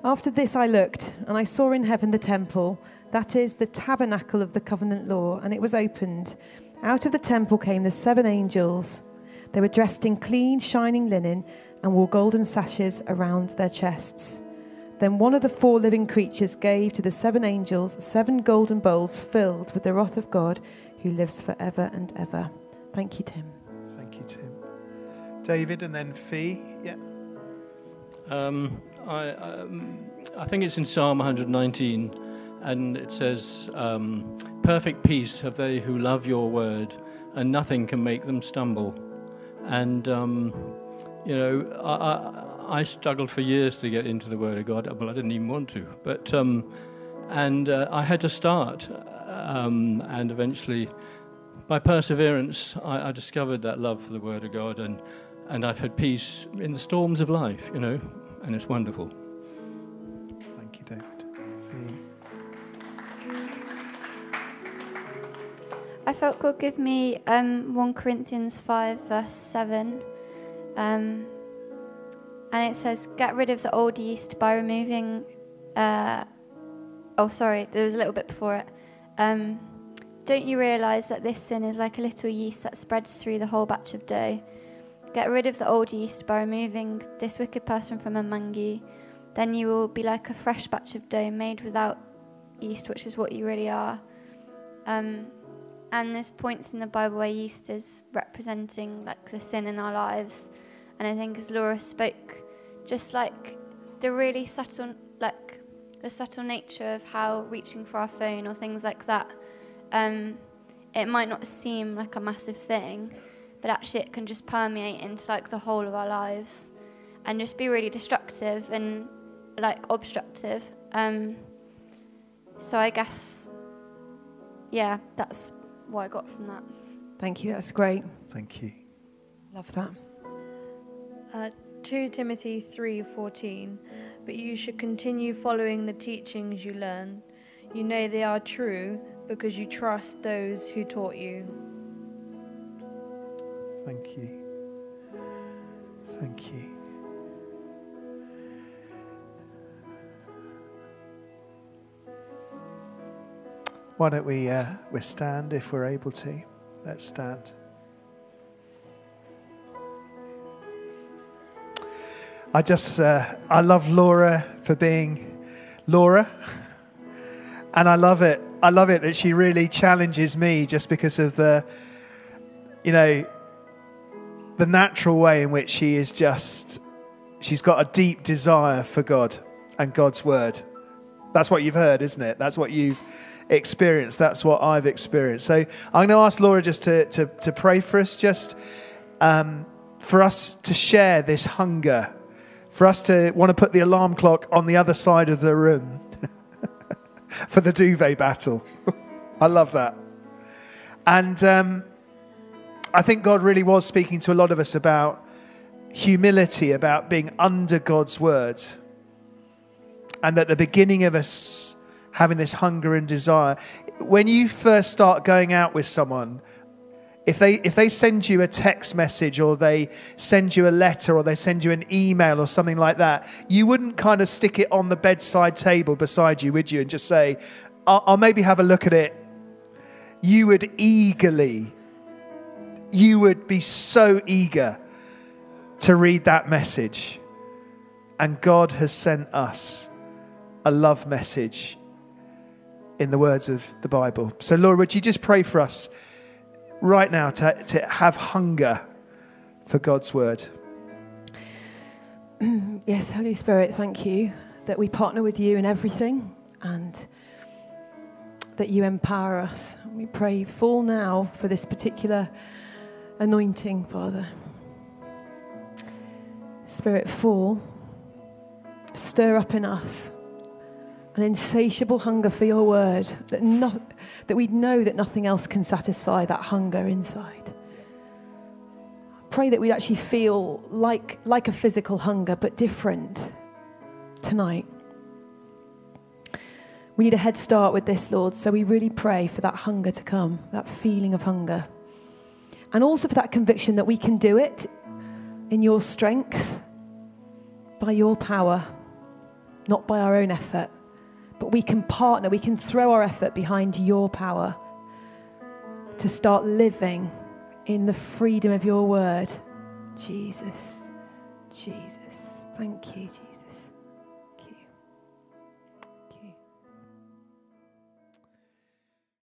After 0.05 0.31
this, 0.31 0.57
I 0.57 0.67
looked, 0.67 1.15
and 1.29 1.37
I 1.37 1.45
saw 1.45 1.71
in 1.71 1.85
heaven 1.85 2.11
the 2.11 2.19
temple, 2.19 2.81
that 3.13 3.37
is, 3.37 3.55
the 3.55 3.67
tabernacle 3.67 4.43
of 4.43 4.53
the 4.53 4.61
covenant 4.61 5.07
law, 5.07 5.39
and 5.39 5.55
it 5.55 5.61
was 5.61 5.75
opened. 5.75 6.35
Out 6.83 7.07
of 7.07 7.13
the 7.13 7.19
temple 7.19 7.57
came 7.57 7.85
the 7.85 7.91
seven 7.91 8.27
angels. 8.27 9.03
They 9.53 9.61
were 9.61 9.69
dressed 9.69 10.05
in 10.05 10.17
clean, 10.17 10.59
shining 10.59 11.09
linen 11.09 11.45
and 11.85 11.93
wore 11.93 12.09
golden 12.09 12.45
sashes 12.45 13.03
around 13.07 13.51
their 13.51 13.69
chests. 13.69 14.42
Then 14.99 15.19
one 15.19 15.35
of 15.35 15.43
the 15.43 15.49
four 15.49 15.81
living 15.81 16.07
creatures 16.07 16.55
gave 16.55 16.93
to 16.93 17.03
the 17.03 17.11
seven 17.11 17.45
angels 17.45 17.97
seven 18.03 18.39
golden 18.39 18.79
bowls 18.79 19.17
filled 19.17 19.75
with 19.75 19.83
the 19.83 19.93
wrath 19.93 20.17
of 20.17 20.31
God 20.31 20.61
who 21.03 21.11
lives 21.11 21.43
forever 21.43 21.91
and 21.93 22.13
ever. 22.17 22.51
Thank 22.93 23.19
you, 23.19 23.25
Tim. 23.25 23.45
Thank 23.97 24.17
you, 24.17 24.25
Tim. 24.27 24.53
David 25.43 25.83
and 25.83 25.95
then 25.95 26.13
Fee. 26.13 26.63
Yeah. 26.85 26.97
Um, 28.31 28.81
I, 29.07 29.31
um, 29.31 29.99
I 30.37 30.47
think 30.47 30.63
it's 30.63 30.79
in 30.79 30.85
Psalm 30.85 31.19
119, 31.19 32.15
and 32.63 32.97
it 32.97 33.11
says, 33.11 33.71
um, 33.75 34.39
Perfect 34.63 35.03
peace 35.03 35.41
have 35.41 35.57
they 35.57 35.81
who 35.81 35.99
love 35.99 36.27
your 36.27 36.49
word, 36.49 36.95
and 37.35 37.51
nothing 37.51 37.87
can 37.87 38.03
make 38.03 38.25
them 38.25 38.41
stumble. 38.41 38.95
And, 39.65 40.07
um, 40.09 40.55
you 41.27 41.37
know, 41.37 41.81
I, 41.83 41.95
I, 41.95 42.52
I 42.73 42.85
struggled 42.85 43.31
for 43.31 43.43
years 43.43 43.77
to 43.79 43.91
get 43.91 44.07
into 44.07 44.31
the 44.31 44.39
Word 44.39 44.57
of 44.57 44.65
God. 44.65 44.91
Well, 44.99 45.11
I 45.11 45.13
didn't 45.13 45.33
even 45.33 45.47
want 45.47 45.69
to. 45.71 45.87
But, 46.05 46.33
um, 46.33 46.73
and 47.29 47.69
uh, 47.69 47.87
I 47.91 48.01
had 48.01 48.23
to 48.23 48.31
start, 48.31 48.89
um, 49.27 50.03
and 50.09 50.31
eventually, 50.31 50.89
by 51.69 51.79
perseverance, 51.79 52.75
I, 52.83 53.09
I 53.09 53.13
discovered 53.13 53.61
that 53.61 53.79
love 53.79 54.03
for 54.03 54.15
the 54.15 54.19
Word 54.19 54.43
of 54.45 54.53
God, 54.53 54.79
and, 54.79 55.03
and 55.51 55.67
I've 55.67 55.81
had 55.81 55.99
peace 55.99 56.49
in 56.55 56.73
the 56.73 56.79
storms 56.79 57.21
of 57.21 57.29
life, 57.29 57.71
you 57.75 57.79
know, 57.79 58.01
and 58.43 58.55
it's 58.57 58.71
wonderful. 58.71 59.13
Thank 60.57 60.79
you, 60.79 60.85
David. 60.87 61.25
I 66.07 66.15
felt 66.15 66.39
God 66.39 66.59
give 66.59 66.79
me 66.79 67.19
um, 67.27 67.75
1 67.75 67.93
Corinthians 67.93 68.61
5, 68.61 69.09
verse 69.09 69.31
7. 69.31 70.01
Um, 70.79 71.27
and 72.53 72.71
it 72.71 72.77
says, 72.77 73.09
Get 73.17 73.35
rid 73.35 73.51
of 73.51 73.63
the 73.63 73.75
old 73.75 73.99
yeast 73.99 74.39
by 74.39 74.55
removing. 74.55 75.25
Uh, 75.75 76.25
oh, 77.19 77.29
sorry, 77.29 77.67
there 77.73 77.85
was 77.85 77.95
a 77.95 77.99
little 77.99 78.13
bit 78.13 78.29
before 78.29 78.57
it. 78.57 78.67
Um, 79.19 79.59
don't 80.25 80.45
you 80.45 80.59
realize 80.59 81.09
that 81.09 81.25
this 81.25 81.41
sin 81.41 81.65
is 81.65 81.79
like 81.79 81.99
a 81.99 82.03
little 82.03 82.31
yeast 82.31 82.63
that 82.63 82.77
spreads 82.77 83.17
through 83.17 83.39
the 83.39 83.47
whole 83.47 83.67
batch 83.67 83.95
of 83.95 84.07
dough? 84.07 84.41
Get 85.15 85.31
rid 85.31 85.47
of 85.47 85.59
the 85.59 85.69
old 85.69 85.93
yeast 85.93 86.27
by 86.27 86.41
removing 86.41 87.03
this 87.19 87.39
wicked 87.39 87.67
person 87.67 87.99
from 87.99 88.17
among 88.17 88.55
you. 88.55 88.81
Then 89.35 89.53
you 89.55 89.67
will 89.67 89.89
be 89.89 90.03
like 90.03 90.31
a 90.31 90.35
fresh 90.35 90.69
batch 90.69 90.95
of 90.95 91.09
dough 91.09 91.31
made 91.31 91.63
without 91.63 91.99
yeast, 92.61 92.89
which 92.89 93.07
is 93.07 93.17
what 93.17 93.33
you 93.33 93.47
really 93.47 93.69
are. 93.69 94.01
Um, 94.87 95.27
and 95.91 96.15
there's 96.15 96.31
points 96.31 96.73
in 96.73 96.81
the 96.81 96.87
Bible 96.87 97.19
where 97.19 97.29
yeast 97.29 97.69
is 97.69 98.05
representing 98.13 99.05
like 99.05 99.31
the 99.31 99.41
sin 99.41 99.67
in 99.67 99.79
our 99.79 99.93
lives. 99.93 100.51
And 101.03 101.11
I 101.11 101.21
think 101.21 101.37
as 101.37 101.51
Laura 101.51 101.81
spoke, 101.81 102.45
just 102.87 103.13
like 103.13 103.59
the 103.99 104.13
really 104.13 104.47
subtle, 104.47 104.95
like 105.19 105.61
the 106.01 106.09
subtle 106.09 106.45
nature 106.45 106.95
of 106.95 107.03
how 107.03 107.41
reaching 107.51 107.85
for 107.85 107.99
our 107.99 108.07
phone 108.07 108.47
or 108.47 108.55
things 108.55 108.85
like 108.85 109.05
that, 109.07 109.29
um, 109.91 110.39
it 110.95 111.07
might 111.07 111.29
not 111.29 111.45
seem 111.45 111.97
like 111.97 112.15
a 112.15 112.21
massive 112.21 112.57
thing, 112.57 113.13
but 113.63 113.69
actually 113.69 113.99
it 113.99 114.13
can 114.13 114.27
just 114.27 114.47
permeate 114.47 115.01
into 115.01 115.27
like 115.29 115.49
the 115.49 115.59
whole 115.59 115.85
of 115.85 115.93
our 115.93 116.07
lives 116.07 116.71
and 117.25 117.41
just 117.41 117.59
be 117.59 117.67
really 117.67 117.91
destructive 117.91 118.71
and 118.71 119.09
like 119.59 119.85
obstructive. 119.91 120.63
Um, 120.93 121.35
so 122.61 122.79
I 122.79 122.91
guess, 122.91 123.51
yeah, 124.71 124.99
that's 125.17 125.53
what 125.89 126.03
I 126.03 126.07
got 126.07 126.31
from 126.31 126.47
that. 126.47 126.63
Thank 127.19 127.43
you. 127.43 127.51
That's 127.51 127.73
great. 127.73 128.05
Thank 128.29 128.63
you. 128.63 128.71
Love 129.53 129.73
that. 129.73 129.91
Uh, 131.33 131.51
2 131.83 132.11
Timothy 132.11 132.61
3:14 132.61 133.79
But 134.25 134.37
you 134.37 134.55
should 134.55 134.79
continue 134.79 135.35
following 135.35 135.87
the 135.87 135.93
teachings 135.93 136.65
you 136.65 136.75
learn. 136.75 137.23
You 137.75 137.85
know 137.85 138.07
they 138.07 138.23
are 138.23 138.39
true 138.39 139.01
because 139.29 139.59
you 139.59 139.67
trust 139.67 140.23
those 140.23 140.69
who 140.69 140.85
taught 140.85 141.17
you. 141.17 141.47
Thank 143.87 144.17
you. 144.17 144.43
Thank 146.05 146.53
you. 146.53 146.71
Why 153.97 154.09
don't 154.11 154.27
we 154.27 154.51
uh, 154.51 154.67
we 154.91 155.01
stand 155.01 155.53
if 155.53 155.73
we're 155.73 155.87
able 155.87 156.13
to? 156.13 156.43
Let's 156.85 157.07
stand. 157.07 157.53
I 162.55 162.63
just 162.63 163.01
uh, 163.01 163.37
I 163.49 163.63
love 163.63 163.89
Laura 163.89 164.47
for 164.63 164.77
being 164.77 165.45
Laura. 165.87 166.31
And 167.75 167.89
I 167.89 167.95
love 167.95 168.21
it. 168.23 168.41
I 168.63 168.71
love 168.71 168.91
it 168.91 169.03
that 169.03 169.17
she 169.17 169.33
really 169.33 169.67
challenges 169.67 170.37
me 170.37 170.67
just 170.67 170.89
because 170.89 171.19
of 171.19 171.35
the, 171.37 171.65
you 172.85 172.93
know, 172.93 173.25
the 174.59 174.67
natural 174.67 175.17
way 175.17 175.43
in 175.43 175.51
which 175.51 175.71
she 175.71 175.97
is 175.97 176.13
just, 176.13 176.81
she's 177.41 177.63
got 177.63 177.81
a 177.81 177.91
deep 177.91 178.23
desire 178.23 178.83
for 178.83 179.03
God 179.03 179.39
and 179.79 179.95
God's 179.95 180.25
word. 180.25 180.61
That's 181.33 181.51
what 181.51 181.63
you've 181.63 181.75
heard, 181.75 182.03
isn't 182.03 182.23
it? 182.23 182.39
That's 182.39 182.59
what 182.59 182.71
you've 182.71 183.01
experienced. 183.49 184.19
That's 184.19 184.45
what 184.45 184.63
I've 184.63 184.87
experienced. 184.87 185.47
So 185.47 185.65
I'm 185.87 185.93
going 185.93 186.09
to 186.09 186.17
ask 186.17 186.39
Laura 186.39 186.61
just 186.61 186.85
to, 186.85 187.07
to, 187.07 187.27
to 187.41 187.53
pray 187.53 187.81
for 187.81 187.99
us, 187.99 188.19
just 188.19 188.57
um, 189.23 189.65
for 189.99 190.23
us 190.23 190.57
to 190.57 190.75
share 190.75 191.23
this 191.23 191.47
hunger, 191.47 192.15
for 192.73 192.87
us 192.87 193.03
to 193.03 193.31
want 193.37 193.51
to 193.51 193.55
put 193.55 193.73
the 193.73 193.81
alarm 193.81 194.15
clock 194.15 194.49
on 194.51 194.67
the 194.67 194.77
other 194.77 194.95
side 194.95 195.29
of 195.29 195.41
the 195.41 195.55
room 195.55 196.01
for 197.29 197.61
the 197.61 197.73
duvet 197.73 198.17
battle. 198.17 198.65
I 199.41 199.47
love 199.47 199.73
that. 199.73 199.95
And 201.07 201.43
um, 201.45 201.85
I 202.95 203.03
think 203.03 203.23
God 203.23 203.43
really 203.43 203.63
was 203.63 203.85
speaking 203.85 204.21
to 204.21 204.33
a 204.33 204.35
lot 204.35 204.51
of 204.51 204.59
us 204.59 204.75
about 204.75 205.23
humility, 205.93 206.73
about 206.73 207.11
being 207.11 207.31
under 207.39 207.79
God's 207.79 208.19
word. 208.19 208.63
And 210.23 210.37
that 210.39 210.49
the 210.49 210.57
beginning 210.57 211.05
of 211.05 211.15
us 211.15 211.77
having 212.13 212.39
this 212.39 212.55
hunger 212.55 212.95
and 212.95 213.07
desire, 213.07 213.57
when 213.99 214.29
you 214.29 214.49
first 214.49 214.93
start 214.93 215.25
going 215.25 215.53
out 215.53 215.75
with 215.75 215.85
someone, 215.85 216.41
if 217.25 217.39
they, 217.39 217.55
if 217.63 217.75
they 217.77 217.89
send 217.89 218.29
you 218.29 218.43
a 218.43 218.49
text 218.49 218.97
message 218.97 219.39
or 219.39 219.57
they 219.57 219.89
send 220.17 220.57
you 220.57 220.69
a 220.69 220.71
letter 220.71 221.17
or 221.17 221.23
they 221.23 221.37
send 221.37 221.63
you 221.65 221.71
an 221.71 221.85
email 221.93 222.41
or 222.41 222.47
something 222.47 222.77
like 222.77 222.99
that, 222.99 223.29
you 223.49 223.65
wouldn't 223.67 223.97
kind 223.97 224.21
of 224.21 224.27
stick 224.27 224.59
it 224.59 224.71
on 224.73 224.89
the 224.89 224.97
bedside 224.97 225.55
table 225.55 225.95
beside 225.95 226.43
you, 226.43 226.53
would 226.53 226.71
you? 226.71 226.81
And 226.81 226.91
just 226.91 227.07
say, 227.07 227.37
I'll, 227.87 228.03
I'll 228.07 228.17
maybe 228.17 228.43
have 228.43 228.59
a 228.59 228.65
look 228.65 228.87
at 228.87 228.93
it. 228.93 229.15
You 230.21 230.49
would 230.49 230.73
eagerly, 230.79 231.73
you 232.91 233.21
would 233.21 233.47
be 233.47 233.61
so 233.61 234.21
eager 234.27 234.79
to 235.81 235.95
read 235.95 236.25
that 236.25 236.49
message. 236.49 237.21
And 238.19 238.41
God 238.41 238.73
has 238.73 238.93
sent 238.93 239.33
us 239.33 239.89
a 240.65 240.71
love 240.71 241.07
message 241.07 241.79
in 242.99 243.11
the 243.11 243.19
words 243.19 243.49
of 243.49 243.73
the 243.81 243.89
Bible. 243.89 244.33
So, 244.39 244.57
Lord, 244.57 244.79
would 244.79 244.95
you 244.95 245.01
just 245.01 245.23
pray 245.23 245.43
for 245.43 245.61
us? 245.61 245.89
Right 246.83 247.13
now 247.13 247.31
to, 247.31 247.63
to 247.65 247.87
have 247.87 248.17
hunger 248.17 248.81
for 249.65 249.79
God's 249.79 250.13
word. 250.13 250.43
yes, 252.87 253.11
Holy 253.11 253.35
Spirit, 253.35 253.75
thank 253.75 254.05
you 254.05 254.33
that 254.67 254.79
we 254.79 254.89
partner 254.89 255.23
with 255.23 255.39
you 255.39 255.57
in 255.57 255.65
everything 255.65 256.35
and 256.61 257.07
that 258.57 258.69
you 258.69 258.83
empower 258.83 259.39
us. 259.39 259.77
We 259.95 260.07
pray 260.07 260.43
full 260.43 260.83
now 260.83 261.31
for 261.35 261.47
this 261.47 261.65
particular 261.65 262.29
anointing, 263.21 263.85
Father. 263.85 264.27
Spirit, 266.67 267.09
fall, 267.09 267.63
stir 268.93 269.37
up 269.37 269.55
in 269.55 269.65
us 269.65 270.13
an 271.15 271.23
insatiable 271.23 271.99
hunger 271.99 272.31
for 272.31 272.45
your 272.45 272.65
word 272.65 273.07
that, 273.29 273.43
not, 273.43 273.81
that 274.29 274.37
we'd 274.37 274.53
know 274.53 274.83
that 274.83 274.97
nothing 274.97 275.27
else 275.27 275.47
can 275.47 275.63
satisfy 275.63 276.25
that 276.25 276.41
hunger 276.41 276.87
inside. 276.87 277.53
Pray 279.29 279.51
that 279.51 279.61
we'd 279.61 279.73
actually 279.73 279.97
feel 279.97 280.61
like, 280.71 281.19
like 281.25 281.49
a 281.49 281.53
physical 281.53 281.99
hunger, 281.99 282.37
but 282.37 282.57
different 282.57 283.31
tonight. 284.23 284.67
We 286.97 287.05
need 287.05 287.15
a 287.15 287.19
head 287.19 287.37
start 287.37 287.73
with 287.73 287.87
this, 287.87 288.11
Lord, 288.11 288.35
so 288.35 288.51
we 288.51 288.65
really 288.65 288.91
pray 288.91 289.27
for 289.27 289.41
that 289.43 289.55
hunger 289.55 289.91
to 289.91 290.03
come, 290.03 290.39
that 290.53 290.69
feeling 290.69 291.15
of 291.15 291.23
hunger. 291.23 291.67
And 292.73 292.83
also 292.83 293.09
for 293.09 293.15
that 293.15 293.33
conviction 293.33 293.77
that 293.77 293.87
we 293.87 293.99
can 293.99 294.17
do 294.17 294.39
it 294.39 294.67
in 295.51 295.63
your 295.63 295.83
strength, 295.83 296.63
by 297.81 297.93
your 297.93 298.17
power, 298.17 298.65
not 299.69 299.87
by 299.87 300.01
our 300.01 300.17
own 300.17 300.31
effort 300.31 300.71
but 301.43 301.51
we 301.51 301.61
can 301.61 301.83
partner, 301.83 302.29
we 302.29 302.39
can 302.39 302.57
throw 302.57 302.93
our 302.93 303.03
effort 303.03 303.35
behind 303.35 303.77
your 303.77 304.09
power 304.09 304.55
to 305.99 306.09
start 306.09 306.45
living 306.45 307.11
in 307.67 307.85
the 307.85 307.93
freedom 307.93 308.53
of 308.53 308.65
your 308.65 308.87
word. 308.87 309.29
Jesus, 310.01 310.89
Jesus. 311.53 312.45
Thank 312.57 312.97
you, 312.97 313.09
Jesus. 313.09 313.32